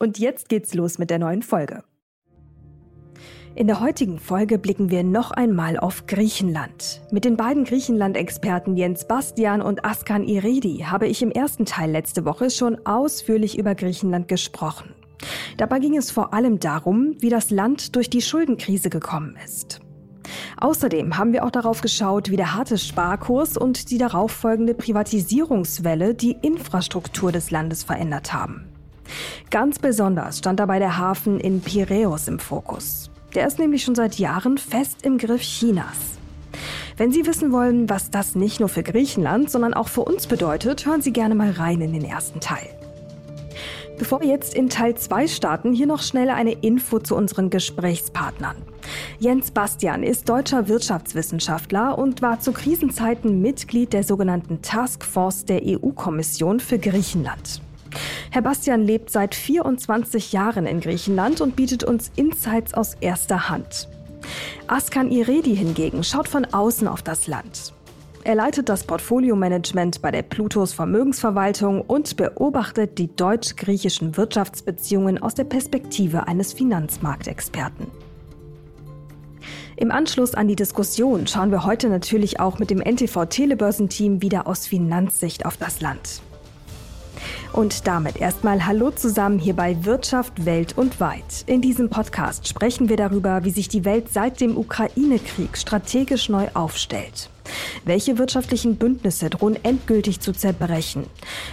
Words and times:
Und 0.00 0.18
jetzt 0.18 0.48
geht's 0.48 0.74
los 0.74 0.98
mit 0.98 1.10
der 1.10 1.18
neuen 1.18 1.42
Folge. 1.42 1.82
In 3.56 3.66
der 3.66 3.80
heutigen 3.80 4.20
Folge 4.20 4.56
blicken 4.56 4.90
wir 4.90 5.02
noch 5.02 5.32
einmal 5.32 5.76
auf 5.76 6.06
Griechenland. 6.06 7.02
Mit 7.10 7.24
den 7.24 7.36
beiden 7.36 7.64
Griechenland-Experten 7.64 8.76
Jens 8.76 9.08
Bastian 9.08 9.60
und 9.60 9.84
Askan 9.84 10.22
Iredi 10.22 10.84
habe 10.86 11.08
ich 11.08 11.22
im 11.22 11.32
ersten 11.32 11.64
Teil 11.64 11.90
letzte 11.90 12.24
Woche 12.24 12.50
schon 12.50 12.86
ausführlich 12.86 13.58
über 13.58 13.74
Griechenland 13.74 14.28
gesprochen. 14.28 14.94
Dabei 15.56 15.80
ging 15.80 15.96
es 15.96 16.12
vor 16.12 16.32
allem 16.32 16.60
darum, 16.60 17.16
wie 17.18 17.30
das 17.30 17.50
Land 17.50 17.96
durch 17.96 18.08
die 18.08 18.22
Schuldenkrise 18.22 18.90
gekommen 18.90 19.36
ist. 19.44 19.80
Außerdem 20.58 21.18
haben 21.18 21.32
wir 21.32 21.44
auch 21.44 21.50
darauf 21.50 21.80
geschaut, 21.80 22.30
wie 22.30 22.36
der 22.36 22.54
harte 22.54 22.78
Sparkurs 22.78 23.56
und 23.56 23.90
die 23.90 23.98
darauffolgende 23.98 24.74
Privatisierungswelle 24.74 26.14
die 26.14 26.36
Infrastruktur 26.42 27.32
des 27.32 27.50
Landes 27.50 27.82
verändert 27.82 28.32
haben. 28.32 28.68
Ganz 29.50 29.78
besonders 29.78 30.38
stand 30.38 30.60
dabei 30.60 30.78
der 30.78 30.98
Hafen 30.98 31.40
in 31.40 31.60
Piräus 31.60 32.28
im 32.28 32.38
Fokus. 32.38 33.10
Der 33.34 33.46
ist 33.46 33.58
nämlich 33.58 33.84
schon 33.84 33.94
seit 33.94 34.18
Jahren 34.18 34.58
fest 34.58 34.98
im 35.02 35.18
Griff 35.18 35.42
Chinas. 35.42 36.18
Wenn 36.96 37.12
Sie 37.12 37.26
wissen 37.26 37.52
wollen, 37.52 37.88
was 37.88 38.10
das 38.10 38.34
nicht 38.34 38.58
nur 38.58 38.68
für 38.68 38.82
Griechenland, 38.82 39.50
sondern 39.50 39.74
auch 39.74 39.88
für 39.88 40.00
uns 40.00 40.26
bedeutet, 40.26 40.84
hören 40.84 41.02
Sie 41.02 41.12
gerne 41.12 41.34
mal 41.34 41.52
rein 41.52 41.80
in 41.80 41.92
den 41.92 42.04
ersten 42.04 42.40
Teil. 42.40 42.68
Bevor 43.98 44.20
wir 44.20 44.28
jetzt 44.28 44.54
in 44.54 44.68
Teil 44.68 44.94
2 44.94 45.26
starten, 45.26 45.72
hier 45.72 45.86
noch 45.86 46.02
schnell 46.02 46.30
eine 46.30 46.52
Info 46.52 47.00
zu 47.00 47.16
unseren 47.16 47.50
Gesprächspartnern. 47.50 48.56
Jens 49.18 49.50
Bastian 49.50 50.04
ist 50.04 50.28
deutscher 50.28 50.68
Wirtschaftswissenschaftler 50.68 51.98
und 51.98 52.22
war 52.22 52.38
zu 52.38 52.52
Krisenzeiten 52.52 53.42
Mitglied 53.42 53.92
der 53.92 54.04
sogenannten 54.04 54.62
Task 54.62 55.04
Force 55.04 55.44
der 55.44 55.62
EU-Kommission 55.64 56.60
für 56.60 56.78
Griechenland. 56.78 57.60
Herr 58.30 58.42
Bastian 58.42 58.82
lebt 58.84 59.10
seit 59.10 59.34
24 59.34 60.32
Jahren 60.32 60.66
in 60.66 60.80
Griechenland 60.80 61.40
und 61.40 61.56
bietet 61.56 61.84
uns 61.84 62.10
Insights 62.16 62.74
aus 62.74 62.94
erster 63.00 63.48
Hand. 63.48 63.88
Askan 64.66 65.10
Iredi 65.10 65.56
hingegen 65.56 66.04
schaut 66.04 66.28
von 66.28 66.44
außen 66.44 66.88
auf 66.88 67.02
das 67.02 67.26
Land. 67.26 67.72
Er 68.24 68.34
leitet 68.34 68.68
das 68.68 68.84
Portfolio-Management 68.84 70.02
bei 70.02 70.10
der 70.10 70.22
Plutos 70.22 70.74
Vermögensverwaltung 70.74 71.80
und 71.80 72.16
beobachtet 72.16 72.98
die 72.98 73.14
deutsch-griechischen 73.14 74.16
Wirtschaftsbeziehungen 74.16 75.22
aus 75.22 75.34
der 75.34 75.44
Perspektive 75.44 76.26
eines 76.26 76.52
Finanzmarktexperten. 76.52 77.86
Im 79.76 79.92
Anschluss 79.92 80.34
an 80.34 80.48
die 80.48 80.56
Diskussion 80.56 81.26
schauen 81.26 81.52
wir 81.52 81.64
heute 81.64 81.88
natürlich 81.88 82.40
auch 82.40 82.58
mit 82.58 82.68
dem 82.68 82.80
NTV 82.80 83.26
Telebörsenteam 83.26 84.20
wieder 84.20 84.46
aus 84.46 84.66
Finanzsicht 84.66 85.46
auf 85.46 85.56
das 85.56 85.80
Land. 85.80 86.20
Und 87.52 87.86
damit 87.86 88.16
erstmal 88.16 88.66
Hallo 88.66 88.90
zusammen 88.90 89.38
hier 89.38 89.54
bei 89.54 89.84
Wirtschaft 89.84 90.44
Welt 90.44 90.76
und 90.76 91.00
Weit. 91.00 91.44
In 91.46 91.60
diesem 91.60 91.88
Podcast 91.88 92.46
sprechen 92.46 92.88
wir 92.88 92.96
darüber, 92.96 93.44
wie 93.44 93.50
sich 93.50 93.68
die 93.68 93.84
Welt 93.84 94.12
seit 94.12 94.40
dem 94.40 94.56
Ukraine-Krieg 94.56 95.56
strategisch 95.56 96.28
neu 96.28 96.48
aufstellt. 96.54 97.30
Welche 97.84 98.18
wirtschaftlichen 98.18 98.76
Bündnisse 98.76 99.30
drohen 99.30 99.56
endgültig 99.64 100.20
zu 100.20 100.32
zerbrechen? 100.32 101.06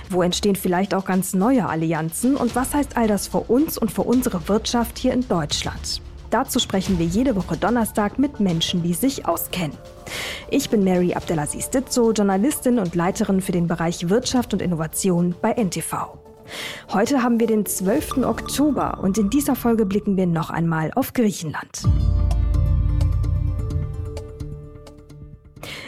Wo 0.10 0.22
entstehen 0.22 0.56
vielleicht 0.56 0.94
auch 0.94 1.06
ganz 1.06 1.34
neue 1.34 1.68
Allianzen? 1.68 2.36
Und 2.36 2.56
was 2.56 2.74
heißt 2.74 2.98
all 2.98 3.08
das 3.08 3.28
für 3.28 3.40
uns 3.40 3.78
und 3.78 3.92
für 3.92 4.04
unsere 4.04 4.48
Wirtschaft 4.50 5.00
hier 5.00 5.14
in 5.14 5.28
Deutschland? 5.28 6.02
Dazu 6.36 6.60
sprechen 6.60 7.00
wir 7.00 7.06
jede 7.06 7.38
Woche 7.38 7.56
Donnerstag 7.56 8.20
mit 8.20 8.42
Menschen, 8.42 8.84
die 8.84 8.94
sich 8.94 9.26
auskennen. 9.26 9.78
Ich 10.52 10.70
bin 10.70 10.84
Mary 10.84 11.14
Abdelaziz 11.14 11.70
Ditzo, 11.70 12.12
Journalistin 12.12 12.78
und 12.78 12.94
Leiterin 12.94 13.40
für 13.40 13.54
den 13.54 13.68
Bereich 13.68 14.10
Wirtschaft 14.10 14.52
und 14.52 14.62
Innovation 14.62 15.34
bei 15.42 15.54
NTV. 15.54 16.18
Heute 16.92 17.24
haben 17.24 17.40
wir 17.40 17.48
den 17.48 17.66
12. 17.66 18.26
Oktober 18.26 19.00
und 19.02 19.18
in 19.18 19.30
dieser 19.30 19.56
Folge 19.56 19.86
blicken 19.86 20.18
wir 20.18 20.28
noch 20.28 20.50
einmal 20.50 20.92
auf 20.96 21.14
Griechenland. 21.14 21.84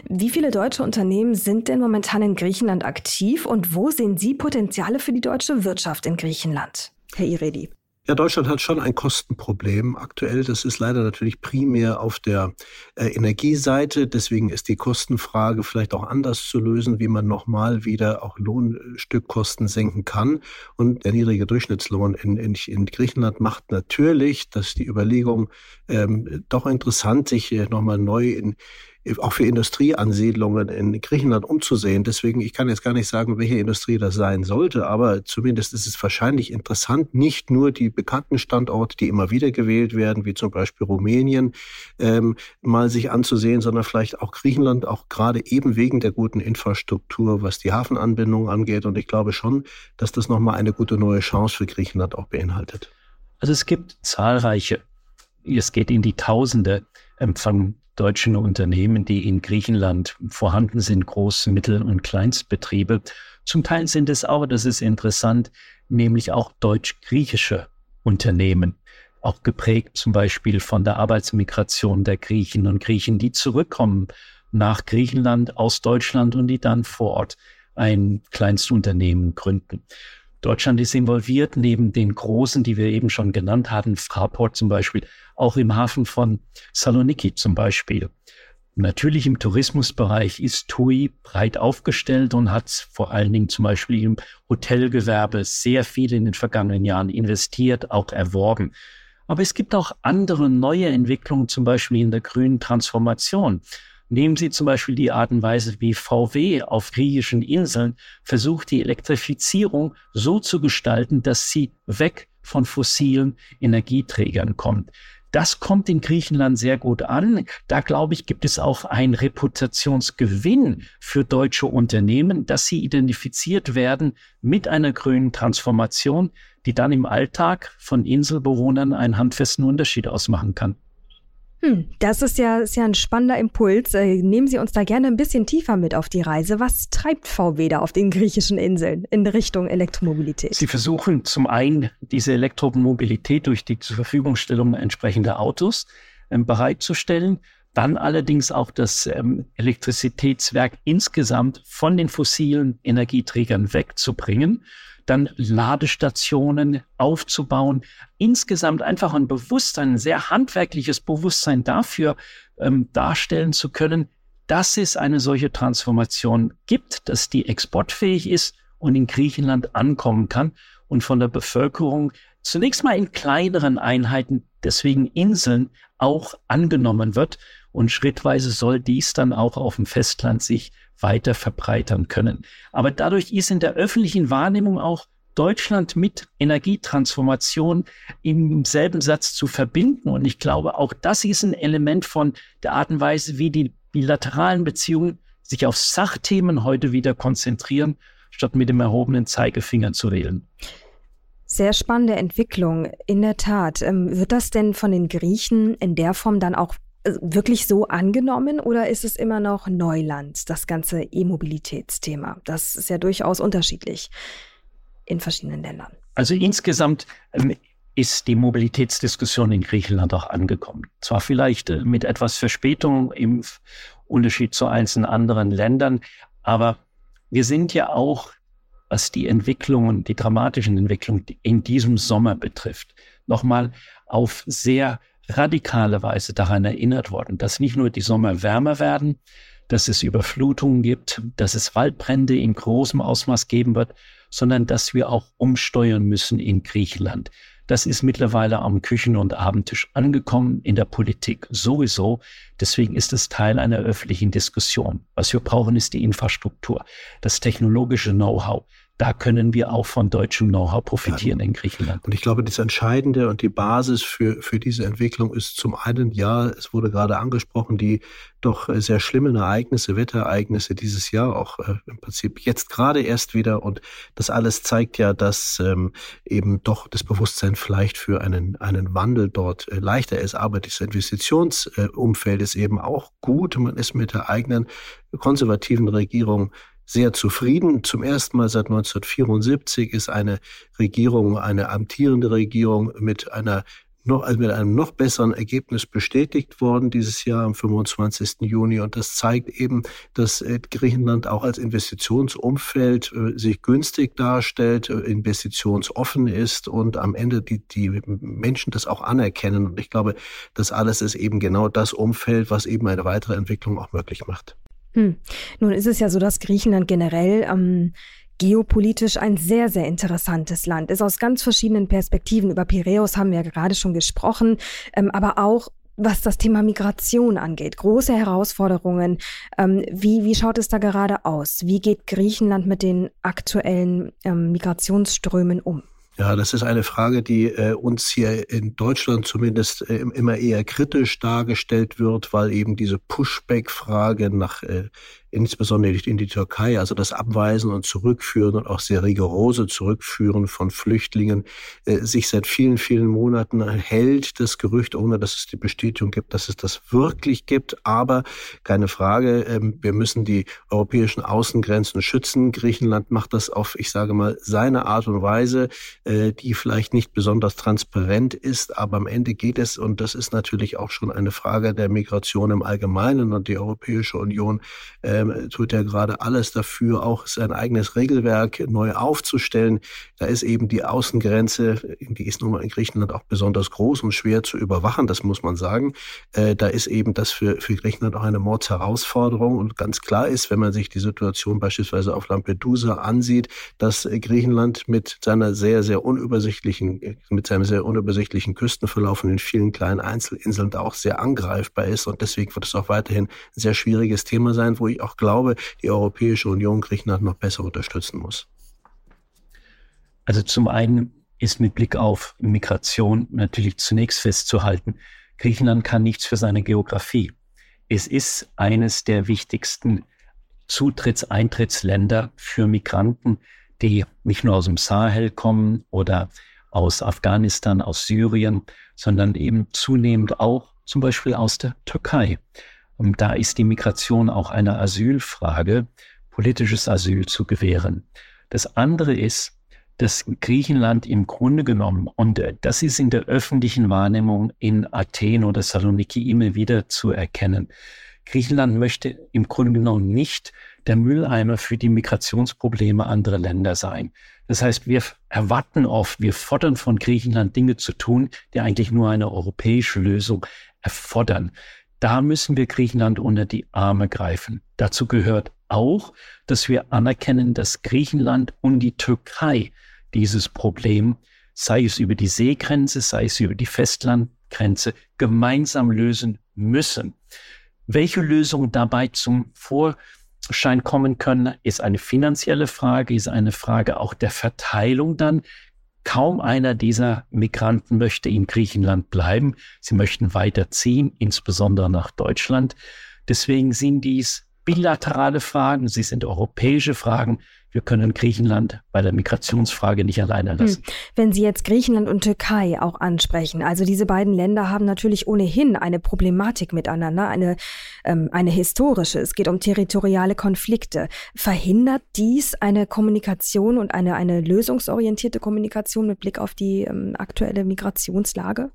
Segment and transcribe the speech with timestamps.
[0.08, 5.00] Wie viele deutsche Unternehmen sind denn momentan in Griechenland aktiv und wo sehen Sie Potenziale
[5.00, 6.94] für die deutsche Wirtschaft in Griechenland?
[7.18, 7.70] Herr Iredi.
[8.10, 10.46] Ja, Deutschland hat schon ein Kostenproblem aktuell.
[10.46, 12.54] Das ist leider natürlich primär auf der
[12.96, 14.08] äh, Energieseite.
[14.08, 19.68] Deswegen ist die Kostenfrage vielleicht auch anders zu lösen, wie man nochmal wieder auch Lohnstückkosten
[19.68, 20.40] senken kann.
[20.78, 25.50] Und der niedrige Durchschnittslohn in, in, in Griechenland macht natürlich, dass die Überlegung
[25.90, 28.56] ähm, doch interessant, sich äh, nochmal neu in
[29.20, 32.04] auch für Industrieansiedlungen in Griechenland umzusehen.
[32.04, 35.88] Deswegen, ich kann jetzt gar nicht sagen, welche Industrie das sein sollte, aber zumindest ist
[35.88, 40.52] es wahrscheinlich interessant, nicht nur die bekannten Standorte, die immer wieder gewählt werden, wie zum
[40.52, 41.54] Beispiel Rumänien,
[42.00, 47.42] ähm, mal sich anzusehen, sondern vielleicht auch Griechenland, auch gerade eben wegen der guten Infrastruktur,
[47.42, 48.86] was die Hafenanbindung angeht.
[48.86, 49.64] Und ich glaube schon,
[49.98, 52.92] dass das nochmal eine gute neue Chance für Griechenland auch beinhaltet.
[53.40, 54.82] Also es gibt zahlreiche,
[55.46, 56.86] es geht in die Tausende
[57.18, 63.02] Empfang deutschen Unternehmen, die in Griechenland vorhanden sind, Groß-, Mittel- und Kleinstbetriebe.
[63.44, 65.52] Zum Teil sind es auch, das ist interessant,
[65.90, 67.68] nämlich auch deutsch-griechische
[68.04, 68.76] Unternehmen,
[69.22, 74.08] auch geprägt zum Beispiel von der Arbeitsmigration der Griechen und Griechen, die zurückkommen
[74.52, 77.38] nach Griechenland aus Deutschland und die dann vor Ort
[77.76, 79.84] ein Kleinstunternehmen gründen.
[80.42, 85.06] Deutschland ist involviert, neben den großen, die wir eben schon genannt hatten, Fraport zum Beispiel,
[85.36, 86.40] auch im Hafen von
[86.74, 88.10] Saloniki zum Beispiel.
[88.76, 94.18] Natürlich im Tourismusbereich ist TUI breit aufgestellt und hat vor allen Dingen zum Beispiel im
[94.50, 98.74] Hotelgewerbe sehr viel in den vergangenen Jahren investiert, auch erworben.
[99.26, 103.62] Aber es gibt auch andere neue Entwicklungen, zum Beispiel in der grünen Transformation.
[104.10, 108.82] Nehmen Sie zum Beispiel die Art und Weise, wie VW auf griechischen Inseln versucht, die
[108.82, 114.92] Elektrifizierung so zu gestalten, dass sie weg von fossilen Energieträgern kommt.
[115.32, 117.46] Das kommt in Griechenland sehr gut an.
[117.68, 124.14] Da glaube ich, gibt es auch einen Reputationsgewinn für deutsche Unternehmen, dass sie identifiziert werden
[124.42, 126.32] mit einer grünen Transformation,
[126.66, 130.78] die dann im Alltag von Inselbewohnern einen handfesten Unterschied ausmachen kann.
[131.62, 133.94] Hm, das ist ja, ist ja ein spannender Impuls.
[133.96, 136.60] Äh, nehmen Sie uns da gerne ein bisschen tiefer mit auf die Reise.
[136.60, 140.54] Was treibt VW da auf den griechischen Inseln in Richtung Elektromobilität?
[140.54, 145.88] Sie versuchen zum einen diese Elektromobilität durch die zur Verfügungstellung entsprechender Autos
[146.30, 147.40] ähm, bereitzustellen,
[147.74, 154.64] dann allerdings auch das ähm, Elektrizitätswerk insgesamt von den fossilen Energieträgern wegzubringen
[155.08, 157.84] dann Ladestationen aufzubauen,
[158.18, 162.16] insgesamt einfach ein Bewusstsein, ein sehr handwerkliches Bewusstsein dafür
[162.60, 164.10] ähm, darstellen zu können,
[164.46, 170.54] dass es eine solche Transformation gibt, dass die exportfähig ist und in Griechenland ankommen kann
[170.88, 177.38] und von der Bevölkerung zunächst mal in kleineren Einheiten, deswegen Inseln, auch angenommen wird.
[177.72, 182.44] Und schrittweise soll dies dann auch auf dem Festland sich weiter verbreitern können.
[182.72, 187.86] Aber dadurch ist in der öffentlichen Wahrnehmung auch Deutschland mit Energietransformation
[188.24, 190.10] im selben Satz zu verbinden.
[190.10, 192.34] Und ich glaube, auch das ist ein Element von
[192.64, 197.98] der Art und Weise, wie die bilateralen Beziehungen sich auf Sachthemen heute wieder konzentrieren,
[198.32, 200.48] statt mit dem erhobenen Zeigefinger zu wählen.
[201.46, 203.82] Sehr spannende Entwicklung, in der Tat.
[203.82, 206.76] Ähm, wird das denn von den Griechen in der Form dann auch
[207.22, 212.42] wirklich so angenommen oder ist es immer noch Neuland, das ganze E-Mobilitätsthema?
[212.46, 214.10] Das ist ja durchaus unterschiedlich
[215.06, 215.92] in verschiedenen Ländern.
[216.16, 217.56] Also insgesamt ähm,
[217.96, 220.84] ist die Mobilitätsdiskussion in Griechenland auch angekommen.
[221.02, 223.44] Zwar vielleicht äh, mit etwas Verspätung im
[224.08, 226.02] Unterschied zu einzelnen anderen Ländern,
[226.44, 226.78] aber
[227.30, 228.32] wir sind ja auch,
[228.90, 232.96] was die Entwicklungen, die dramatischen Entwicklungen in diesem Sommer betrifft,
[233.26, 233.74] nochmal
[234.06, 239.20] auf sehr radikale Weise daran erinnert worden, dass nicht nur die Sommer wärmer werden,
[239.68, 243.94] dass es Überflutungen gibt, dass es Waldbrände in großem Ausmaß geben wird,
[244.30, 247.32] sondern dass wir auch umsteuern müssen in Griechenland.
[247.68, 252.22] Das ist mittlerweile am Küchen- und Abendtisch angekommen, in der Politik sowieso.
[252.62, 255.06] Deswegen ist es Teil einer öffentlichen Diskussion.
[255.16, 256.86] Was wir brauchen, ist die Infrastruktur,
[257.20, 258.64] das technologische Know-how,
[258.98, 261.46] da können wir auch von deutschem Know-how profitieren ja.
[261.46, 262.04] in Griechenland.
[262.04, 266.12] Und ich glaube, das Entscheidende und die Basis für, für diese Entwicklung ist zum einen,
[266.12, 268.02] ja, es wurde gerade angesprochen, die
[268.42, 273.62] doch sehr schlimmen Ereignisse, Wetterereignisse dieses Jahr, auch äh, im Prinzip jetzt gerade erst wieder.
[273.62, 273.82] Und
[274.16, 275.92] das alles zeigt ja, dass ähm,
[276.26, 280.34] eben doch das Bewusstsein vielleicht für einen, einen Wandel dort äh, leichter ist.
[280.34, 283.58] Aber das Investitionsumfeld äh, ist eben auch gut.
[283.58, 284.66] Man ist mit der eigenen
[285.20, 286.52] konservativen Regierung
[286.88, 287.84] sehr zufrieden.
[287.84, 290.40] Zum ersten Mal seit 1974 ist eine
[290.80, 293.64] Regierung, eine amtierende Regierung mit einer
[294.08, 298.38] noch, also mit einem noch besseren Ergebnis bestätigt worden dieses Jahr am 25.
[298.42, 298.80] Juni.
[298.80, 304.94] Und das zeigt eben, dass äh, Griechenland auch als Investitionsumfeld äh, sich günstig darstellt, äh,
[304.94, 309.66] investitionsoffen ist und am Ende die, die Menschen das auch anerkennen.
[309.68, 310.16] Und ich glaube,
[310.54, 314.56] das alles ist eben genau das Umfeld, was eben eine weitere Entwicklung auch möglich macht.
[314.98, 315.18] Hm.
[315.60, 317.94] Nun ist es ja so, dass Griechenland generell ähm,
[318.40, 322.50] geopolitisch ein sehr, sehr interessantes Land ist, aus ganz verschiedenen Perspektiven.
[322.50, 324.58] Über Piräus haben wir ja gerade schon gesprochen,
[324.96, 325.68] ähm, aber auch
[325.98, 327.78] was das Thema Migration angeht.
[327.78, 329.20] Große Herausforderungen.
[329.56, 331.60] Ähm, wie, wie schaut es da gerade aus?
[331.64, 335.84] Wie geht Griechenland mit den aktuellen ähm, Migrationsströmen um?
[336.20, 340.64] Ja, das ist eine Frage, die äh, uns hier in Deutschland zumindest äh, immer eher
[340.64, 344.90] kritisch dargestellt wird, weil eben diese Pushback-Frage nach äh,
[345.38, 350.72] insbesondere in die Türkei, also das Abweisen und Zurückführen und auch sehr rigorose Zurückführen von
[350.72, 351.46] Flüchtlingen,
[351.86, 356.34] äh, sich seit vielen, vielen Monaten hält, das Gerücht, ohne dass es die Bestätigung gibt,
[356.34, 357.86] dass es das wirklich gibt.
[357.86, 358.24] Aber
[358.64, 362.52] keine Frage, ähm, wir müssen die europäischen Außengrenzen schützen.
[362.52, 365.70] Griechenland macht das auf, ich sage mal, seine Art und Weise,
[366.04, 370.34] äh, die vielleicht nicht besonders transparent ist, aber am Ende geht es, und das ist
[370.34, 374.62] natürlich auch schon eine Frage der Migration im Allgemeinen und die Europäische Union
[375.04, 379.80] äh, ähm, tut er gerade alles dafür, auch sein eigenes Regelwerk neu aufzustellen.
[380.18, 384.14] Da ist eben die Außengrenze, die ist nun mal in Griechenland auch besonders groß und
[384.14, 385.94] schwer zu überwachen, das muss man sagen.
[386.34, 390.50] Äh, da ist eben das für, für Griechenland auch eine Mordsherausforderung und ganz klar ist,
[390.52, 396.04] wenn man sich die Situation beispielsweise auf Lampedusa ansieht, dass Griechenland mit seiner sehr, sehr
[396.04, 401.86] unübersichtlichen, mit seinem sehr unübersichtlichen Küstenverlauf und den vielen kleinen Einzelinseln da auch sehr angreifbar
[401.86, 405.07] ist und deswegen wird es auch weiterhin ein sehr schwieriges Thema sein, wo ich auch
[405.16, 408.48] glaube, die Europäische Union Griechenland noch besser unterstützen muss?
[410.26, 414.96] Also zum einen ist mit Blick auf Migration natürlich zunächst festzuhalten,
[415.38, 417.32] Griechenland kann nichts für seine Geografie.
[417.90, 420.04] Es ist eines der wichtigsten
[420.68, 423.38] Zutritts-, Eintrittsländer für Migranten,
[423.82, 426.30] die nicht nur aus dem Sahel kommen oder
[426.72, 428.64] aus Afghanistan, aus Syrien,
[428.96, 432.40] sondern eben zunehmend auch zum Beispiel aus der Türkei.
[432.98, 435.88] Und da ist die Migration auch eine Asylfrage,
[436.30, 438.08] politisches Asyl zu gewähren.
[438.50, 439.58] Das andere ist,
[439.98, 445.44] dass Griechenland im Grunde genommen, und äh, das ist in der öffentlichen Wahrnehmung in Athen
[445.44, 447.70] oder Saloniki immer wieder zu erkennen,
[448.26, 450.52] Griechenland möchte im Grunde genommen nicht
[450.86, 454.12] der Mülleimer für die Migrationsprobleme anderer Länder sein.
[454.48, 459.10] Das heißt, wir erwarten oft, wir fordern von Griechenland Dinge zu tun, die eigentlich nur
[459.10, 460.46] eine europäische Lösung
[460.82, 461.52] erfordern.
[462.00, 464.62] Da müssen wir Griechenland unter die Arme greifen.
[464.78, 466.14] Dazu gehört auch,
[466.46, 469.72] dass wir anerkennen, dass Griechenland und die Türkei
[470.14, 471.18] dieses Problem,
[471.54, 477.14] sei es über die Seegrenze, sei es über die Festlandgrenze, gemeinsam lösen müssen.
[477.88, 484.14] Welche Lösungen dabei zum Vorschein kommen können, ist eine finanzielle Frage, ist eine Frage auch
[484.14, 485.42] der Verteilung dann.
[486.08, 489.56] Kaum einer dieser Migranten möchte in Griechenland bleiben.
[489.82, 492.78] Sie möchten weiterziehen, insbesondere nach Deutschland.
[493.28, 497.40] Deswegen sind dies bilaterale Fragen, sie sind europäische Fragen.
[497.72, 500.58] Wir können Griechenland bei der Migrationsfrage nicht alleine hm.
[500.60, 500.84] lassen.
[501.16, 505.76] Wenn Sie jetzt Griechenland und Türkei auch ansprechen, also diese beiden Länder haben natürlich ohnehin
[505.76, 507.58] eine Problematik miteinander, eine,
[508.06, 509.20] ähm, eine historische.
[509.20, 511.10] Es geht um territoriale Konflikte.
[511.36, 517.66] Verhindert dies eine Kommunikation und eine, eine lösungsorientierte Kommunikation mit Blick auf die ähm, aktuelle
[517.66, 518.72] Migrationslage?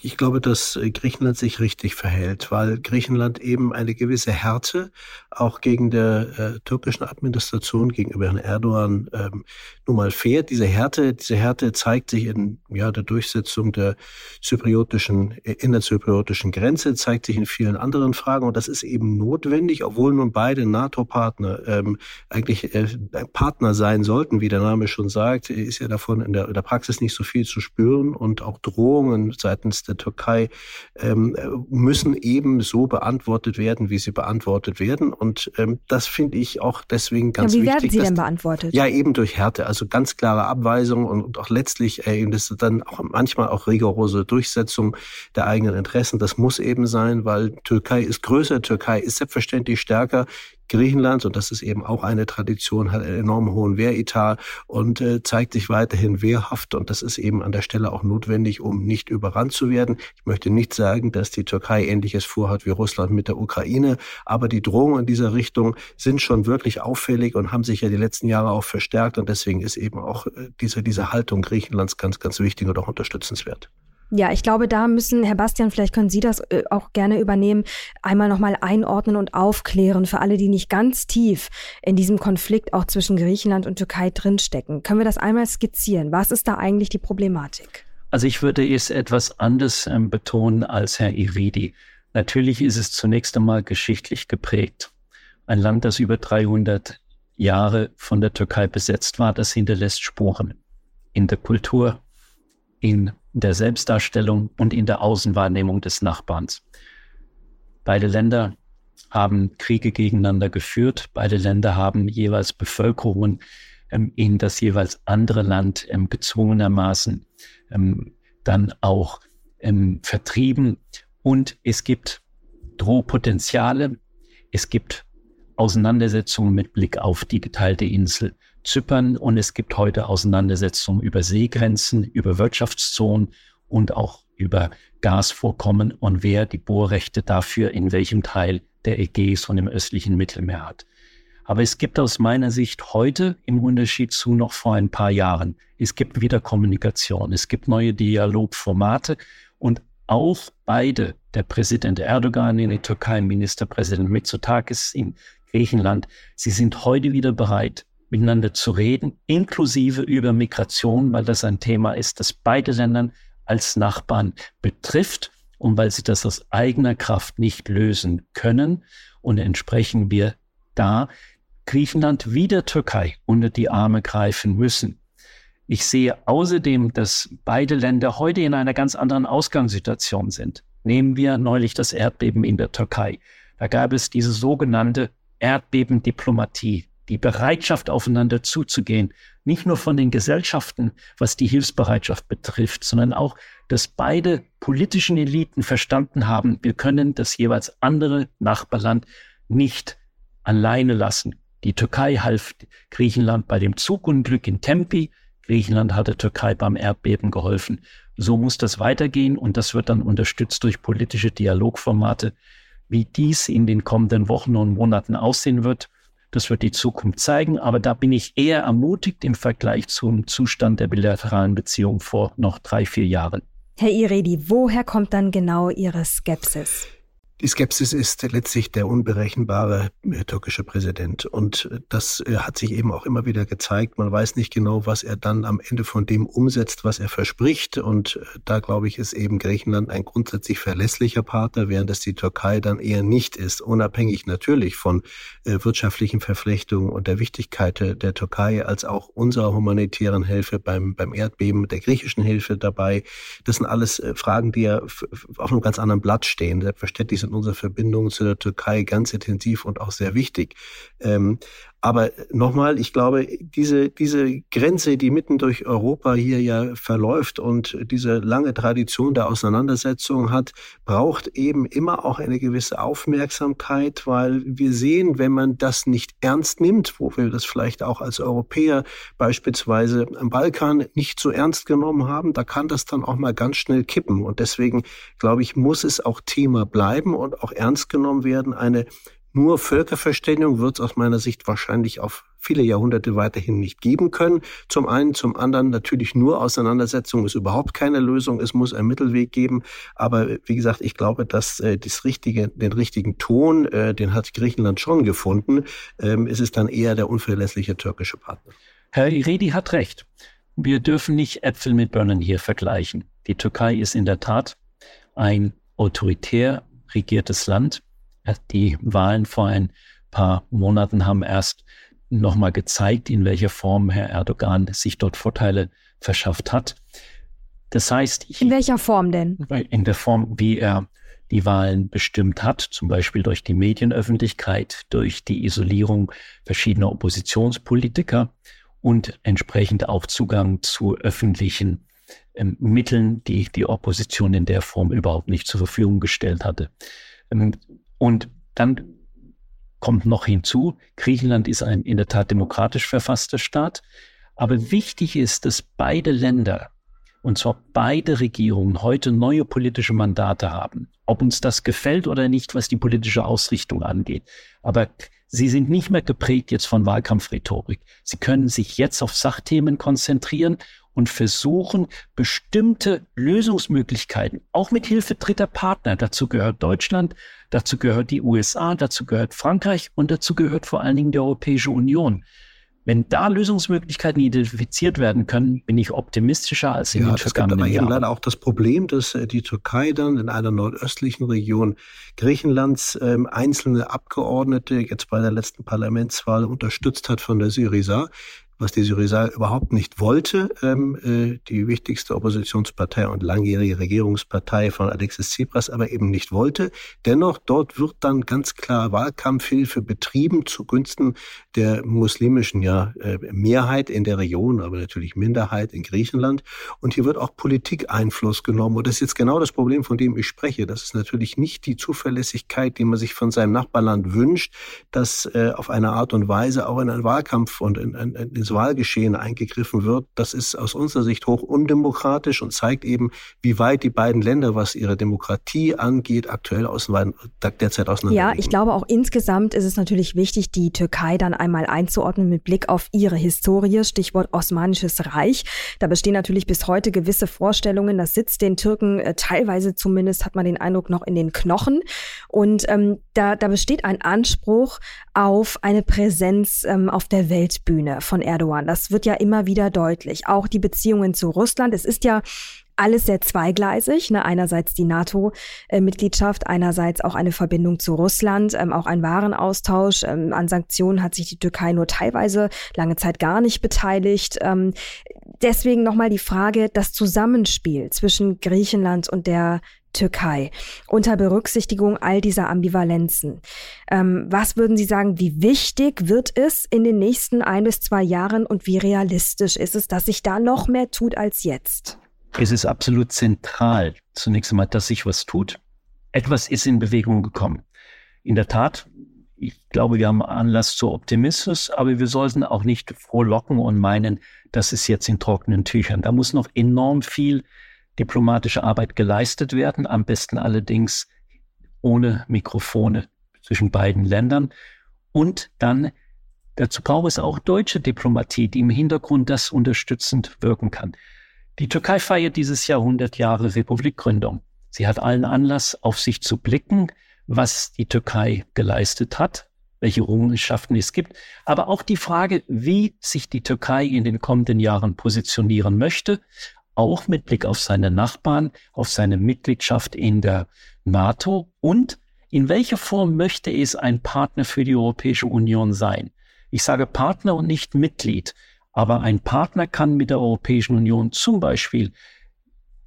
[0.00, 4.90] Ich glaube, dass äh, Griechenland sich richtig verhält, weil Griechenland eben eine gewisse Härte
[5.30, 9.44] auch gegen der äh, türkischen Administration gegenüber Herrn Erdogan ähm,
[9.86, 10.50] nun mal fährt.
[10.50, 13.96] Diese Härte, diese Härte zeigt sich in ja, der Durchsetzung der
[14.40, 18.46] zypriotischen, äh, innerzypriotischen Grenze, zeigt sich in vielen anderen Fragen.
[18.46, 21.98] Und das ist eben notwendig, obwohl nun beide NATO-Partner ähm,
[22.30, 22.86] eigentlich äh,
[23.32, 26.62] Partner sein sollten, wie der Name schon sagt, ist ja davon in der, in der
[26.62, 28.14] Praxis nicht so viel zu spüren.
[28.14, 30.48] Und auch Drohungen seitens der Türkei
[30.96, 31.36] ähm,
[31.68, 35.12] müssen eben so beantwortet werden, wie sie beantwortet werden.
[35.12, 37.82] Und ähm, das finde ich auch deswegen ganz ja, wie wichtig.
[37.82, 38.74] Werden sie denn beantwortet?
[38.74, 39.66] Ja, eben durch Härte.
[39.66, 44.24] Also ganz klare Abweisungen und, und auch letztlich äh, das dann auch manchmal auch rigorose
[44.24, 44.96] Durchsetzung
[45.36, 46.18] der eigenen Interessen.
[46.18, 50.26] Das muss eben sein, weil Türkei ist größer, Türkei ist selbstverständlich stärker.
[50.68, 55.22] Griechenland, und das ist eben auch eine Tradition, hat einen enorm hohen Wehretat und äh,
[55.22, 56.74] zeigt sich weiterhin wehrhaft.
[56.74, 59.96] Und das ist eben an der Stelle auch notwendig, um nicht überrannt zu werden.
[60.16, 64.48] Ich möchte nicht sagen, dass die Türkei ähnliches vorhat wie Russland mit der Ukraine, aber
[64.48, 68.28] die Drohungen in dieser Richtung sind schon wirklich auffällig und haben sich ja die letzten
[68.28, 69.18] Jahre auch verstärkt.
[69.18, 72.88] Und deswegen ist eben auch äh, diese, diese Haltung Griechenlands ganz, ganz wichtig und auch
[72.88, 73.70] unterstützenswert.
[74.10, 77.64] Ja, ich glaube, da müssen, Herr Bastian, vielleicht können Sie das äh, auch gerne übernehmen,
[78.02, 81.48] einmal nochmal einordnen und aufklären für alle, die nicht ganz tief
[81.82, 84.82] in diesem Konflikt auch zwischen Griechenland und Türkei drinstecken.
[84.82, 86.12] Können wir das einmal skizzieren?
[86.12, 87.86] Was ist da eigentlich die Problematik?
[88.10, 91.74] Also ich würde es etwas anders ähm, betonen als Herr Iridi.
[92.12, 94.92] Natürlich ist es zunächst einmal geschichtlich geprägt.
[95.46, 97.00] Ein Land, das über 300
[97.36, 100.54] Jahre von der Türkei besetzt war, das hinterlässt Spuren
[101.12, 102.00] in der Kultur,
[102.80, 106.64] in der Selbstdarstellung und in der Außenwahrnehmung des Nachbarns.
[107.84, 108.56] Beide Länder
[109.10, 111.10] haben Kriege gegeneinander geführt.
[111.12, 113.40] Beide Länder haben jeweils Bevölkerungen
[113.90, 117.26] ähm, in das jeweils andere Land ähm, gezwungenermaßen
[117.70, 118.14] ähm,
[118.44, 119.20] dann auch
[119.60, 120.78] ähm, vertrieben.
[121.22, 122.22] Und es gibt
[122.76, 123.98] Drohpotenziale.
[124.52, 125.04] Es gibt
[125.56, 128.34] Auseinandersetzungen mit Blick auf die geteilte Insel
[128.64, 133.28] Zypern und es gibt heute Auseinandersetzungen über Seegrenzen, über Wirtschaftszonen
[133.68, 134.70] und auch über
[135.00, 140.66] Gasvorkommen und wer die Bohrrechte dafür in welchem Teil der Ägäis und im östlichen Mittelmeer
[140.66, 140.86] hat.
[141.44, 145.56] Aber es gibt aus meiner Sicht heute im Unterschied zu noch vor ein paar Jahren,
[145.78, 149.18] es gibt wieder Kommunikation, es gibt neue Dialogformate
[149.58, 155.14] und auch beide, der Präsident Erdogan in der Türkei, Ministerpräsident Mitsotakis in
[155.54, 161.60] Griechenland, sie sind heute wieder bereit, miteinander zu reden, inklusive über Migration, weil das ein
[161.60, 163.10] Thema ist, das beide Länder
[163.44, 164.32] als Nachbarn
[164.62, 168.82] betrifft und weil sie das aus eigener Kraft nicht lösen können.
[169.20, 170.34] Und entsprechend wir
[170.74, 171.08] da
[171.66, 174.98] Griechenland wie der Türkei unter die Arme greifen müssen.
[175.68, 180.64] Ich sehe außerdem, dass beide Länder heute in einer ganz anderen Ausgangssituation sind.
[180.82, 183.20] Nehmen wir neulich das Erdbeben in der Türkei.
[183.58, 189.12] Da gab es diese sogenannte Erdbebendiplomatie die Bereitschaft, aufeinander zuzugehen,
[189.44, 193.36] nicht nur von den Gesellschaften, was die Hilfsbereitschaft betrifft, sondern auch,
[193.68, 199.06] dass beide politischen Eliten verstanden haben, wir können das jeweils andere Nachbarland
[199.48, 199.98] nicht
[200.42, 201.36] alleine lassen.
[201.62, 202.54] Die Türkei half
[202.90, 205.10] Griechenland bei dem Zugunglück in Tempi.
[205.42, 207.82] Griechenland hat der Türkei beim Erdbeben geholfen.
[208.16, 212.34] So muss das weitergehen und das wird dann unterstützt durch politische Dialogformate.
[212.88, 215.88] Wie dies in den kommenden Wochen und Monaten aussehen wird,
[216.30, 217.58] das wird die Zukunft zeigen.
[217.58, 222.58] Aber da bin ich eher ermutigt im Vergleich zum Zustand der bilateralen Beziehung vor noch
[222.58, 223.42] drei, vier Jahren.
[223.78, 226.86] Herr Iredi, woher kommt dann genau Ihre Skepsis?
[227.44, 231.26] Die Skepsis ist letztlich der unberechenbare äh, türkische Präsident.
[231.26, 233.98] Und äh, das äh, hat sich eben auch immer wieder gezeigt.
[233.98, 237.76] Man weiß nicht genau, was er dann am Ende von dem umsetzt, was er verspricht.
[237.76, 242.60] Und da, glaube ich, ist eben Griechenland ein grundsätzlich verlässlicher Partner, während es die Türkei
[242.60, 243.60] dann eher nicht ist.
[243.60, 245.02] Unabhängig natürlich von
[245.44, 251.68] wirtschaftlichen Verflechtungen und der Wichtigkeit der Türkei als auch unserer humanitären Hilfe beim, beim Erdbeben,
[251.68, 253.02] der griechischen Hilfe dabei.
[253.44, 256.62] Das sind alles Fragen, die ja auf einem ganz anderen Blatt stehen.
[256.62, 260.54] Selbstverständlich sind unsere Verbindungen zu der Türkei ganz intensiv und auch sehr wichtig.
[261.00, 261.38] Ähm,
[261.84, 267.76] aber nochmal, ich glaube, diese, diese Grenze, die mitten durch Europa hier ja verläuft und
[267.90, 270.52] diese lange Tradition der Auseinandersetzung hat,
[270.86, 276.58] braucht eben immer auch eine gewisse Aufmerksamkeit, weil wir sehen, wenn man das nicht ernst
[276.62, 278.84] nimmt, wo wir das vielleicht auch als Europäer
[279.18, 283.58] beispielsweise am Balkan nicht so ernst genommen haben, da kann das dann auch mal ganz
[283.58, 284.24] schnell kippen.
[284.24, 284.84] Und deswegen,
[285.18, 288.86] glaube ich, muss es auch Thema bleiben und auch ernst genommen werden, eine
[289.34, 294.42] nur Völkerverständigung wird es aus meiner Sicht wahrscheinlich auf viele Jahrhunderte weiterhin nicht geben können.
[294.68, 298.40] Zum einen, zum anderen natürlich nur Auseinandersetzung ist überhaupt keine Lösung.
[298.40, 299.62] Es muss einen Mittelweg geben.
[299.96, 304.34] Aber wie gesagt, ich glaube, dass äh, das richtige, den richtigen Ton, äh, den hat
[304.34, 305.64] Griechenland schon gefunden.
[306.00, 308.52] Ähm, es ist dann eher der unverlässliche türkische Partner.
[308.92, 310.06] Herr Iredi hat recht.
[310.54, 313.04] Wir dürfen nicht Äpfel mit Birnen hier vergleichen.
[313.26, 314.56] Die Türkei ist in der Tat
[315.16, 316.62] ein autoritär
[316.94, 317.82] regiertes Land
[318.50, 319.72] die Wahlen vor ein
[320.10, 321.64] paar Monaten haben erst
[322.10, 326.76] nochmal gezeigt, in welcher Form Herr Erdogan sich dort Vorteile verschafft hat.
[327.70, 329.38] Das heißt, ich, in welcher Form denn?
[329.70, 330.88] In der Form, wie er
[331.30, 336.12] die Wahlen bestimmt hat, zum Beispiel durch die Medienöffentlichkeit, durch die Isolierung
[336.44, 338.32] verschiedener Oppositionspolitiker
[338.80, 341.86] und entsprechend auch Zugang zu öffentlichen
[342.34, 346.70] ähm, Mitteln, die die Opposition in der Form überhaupt nicht zur Verfügung gestellt hatte.
[347.30, 347.52] Ähm,
[347.98, 348.94] und dann
[349.80, 353.82] kommt noch hinzu, Griechenland ist ein in der Tat demokratisch verfasster Staat.
[354.34, 356.70] Aber wichtig ist, dass beide Länder,
[357.22, 360.88] und zwar beide Regierungen, heute neue politische Mandate haben.
[361.06, 364.22] Ob uns das gefällt oder nicht, was die politische Ausrichtung angeht.
[364.62, 364.88] Aber
[365.26, 367.80] sie sind nicht mehr geprägt jetzt von Wahlkampfrhetorik.
[368.02, 370.58] Sie können sich jetzt auf Sachthemen konzentrieren
[370.94, 377.14] und versuchen, bestimmte Lösungsmöglichkeiten, auch mit Hilfe dritter Partner, dazu gehört Deutschland,
[377.50, 381.70] dazu gehört die USA, dazu gehört Frankreich und dazu gehört vor allen Dingen die Europäische
[381.70, 382.24] Union.
[382.86, 387.66] Wenn da Lösungsmöglichkeiten identifiziert werden können, bin ich optimistischer als in ja, den vergangenen Jahren.
[387.68, 391.24] Es gibt aber leider auch das Problem, dass äh, die Türkei dann in einer nordöstlichen
[391.24, 391.76] Region
[392.16, 398.08] Griechenlands ähm, einzelne Abgeordnete jetzt bei der letzten Parlamentswahl unterstützt hat von der Syriza,
[398.58, 400.48] was die Syriza überhaupt nicht wollte.
[400.62, 406.70] Ähm, äh, die wichtigste Oppositionspartei und langjährige Regierungspartei von Alexis Tsipras aber eben nicht wollte.
[407.04, 411.14] Dennoch, dort wird dann ganz klar Wahlkampfhilfe betrieben zugunsten
[411.56, 416.42] der muslimischen ja, äh, Mehrheit in der Region, aber natürlich Minderheit in Griechenland.
[416.80, 418.76] Und hier wird auch Politik Einfluss genommen.
[418.76, 420.66] Und das ist jetzt genau das Problem, von dem ich spreche.
[420.66, 424.54] Das ist natürlich nicht die Zuverlässigkeit, die man sich von seinem Nachbarland wünscht,
[424.90, 428.43] dass äh, auf eine Art und Weise auch in einen Wahlkampf und in, in, in
[428.44, 433.58] ins Wahlgeschehen eingegriffen wird, das ist aus unserer Sicht hoch undemokratisch und zeigt eben, wie
[433.58, 436.90] weit die beiden Länder, was ihre Demokratie angeht, aktuell aus,
[437.42, 438.20] derzeit auseinander.
[438.20, 442.44] Ja, ich glaube auch insgesamt ist es natürlich wichtig, die Türkei dann einmal einzuordnen mit
[442.44, 445.44] Blick auf ihre Historie, Stichwort Osmanisches Reich.
[445.78, 450.34] Da bestehen natürlich bis heute gewisse Vorstellungen, das sitzt den Türken äh, teilweise zumindest, hat
[450.34, 451.80] man den Eindruck, noch in den Knochen.
[452.28, 454.80] Und ähm, da, da besteht ein Anspruch
[455.14, 458.33] auf eine Präsenz ähm, auf der Weltbühne von Erdogan.
[458.66, 460.26] Das wird ja immer wieder deutlich.
[460.26, 461.74] Auch die Beziehungen zu Russland.
[461.74, 462.22] Es ist ja
[462.76, 464.10] alles sehr zweigleisig.
[464.10, 464.24] Ne?
[464.24, 470.04] Einerseits die NATO-Mitgliedschaft, einerseits auch eine Verbindung zu Russland, ähm, auch ein Warenaustausch.
[470.04, 474.38] Ähm, an Sanktionen hat sich die Türkei nur teilweise lange Zeit gar nicht beteiligt.
[474.40, 474.72] Ähm,
[475.42, 479.60] deswegen nochmal die Frage, das Zusammenspiel zwischen Griechenland und der
[479.94, 480.50] Türkei
[480.88, 483.40] unter Berücksichtigung all dieser Ambivalenzen.
[483.90, 488.02] Ähm, was würden Sie sagen, wie wichtig wird es in den nächsten ein bis zwei
[488.02, 491.98] Jahren und wie realistisch ist es, dass sich da noch mehr tut als jetzt?
[492.36, 495.60] Es ist absolut zentral, zunächst einmal, dass sich was tut.
[496.10, 497.62] Etwas ist in Bewegung gekommen.
[498.24, 498.88] In der Tat,
[499.36, 504.18] ich glaube, wir haben Anlass zu Optimismus, aber wir sollten auch nicht frohlocken und meinen,
[504.50, 506.02] das ist jetzt in trockenen Tüchern.
[506.02, 507.44] Da muss noch enorm viel
[508.00, 511.08] diplomatische Arbeit geleistet werden, am besten allerdings
[511.82, 513.08] ohne Mikrofone
[513.42, 514.52] zwischen beiden Ländern.
[515.12, 515.92] Und dann,
[516.56, 520.96] dazu braucht es auch deutsche Diplomatie, die im Hintergrund das unterstützend wirken kann.
[521.60, 524.42] Die Türkei feiert dieses Jahr 100 Jahre Republikgründung.
[524.70, 526.88] Sie hat allen Anlass, auf sich zu blicken,
[527.28, 533.28] was die Türkei geleistet hat, welche Errungenschaften es gibt, aber auch die Frage, wie sich
[533.28, 536.20] die Türkei in den kommenden Jahren positionieren möchte,
[536.74, 540.48] auch mit Blick auf seine Nachbarn, auf seine Mitgliedschaft in der
[540.84, 541.98] NATO und
[542.30, 546.10] in welcher Form möchte es ein Partner für die Europäische Union sein?
[546.50, 548.34] Ich sage Partner und nicht Mitglied,
[548.74, 551.92] aber ein Partner kann mit der Europäischen Union zum Beispiel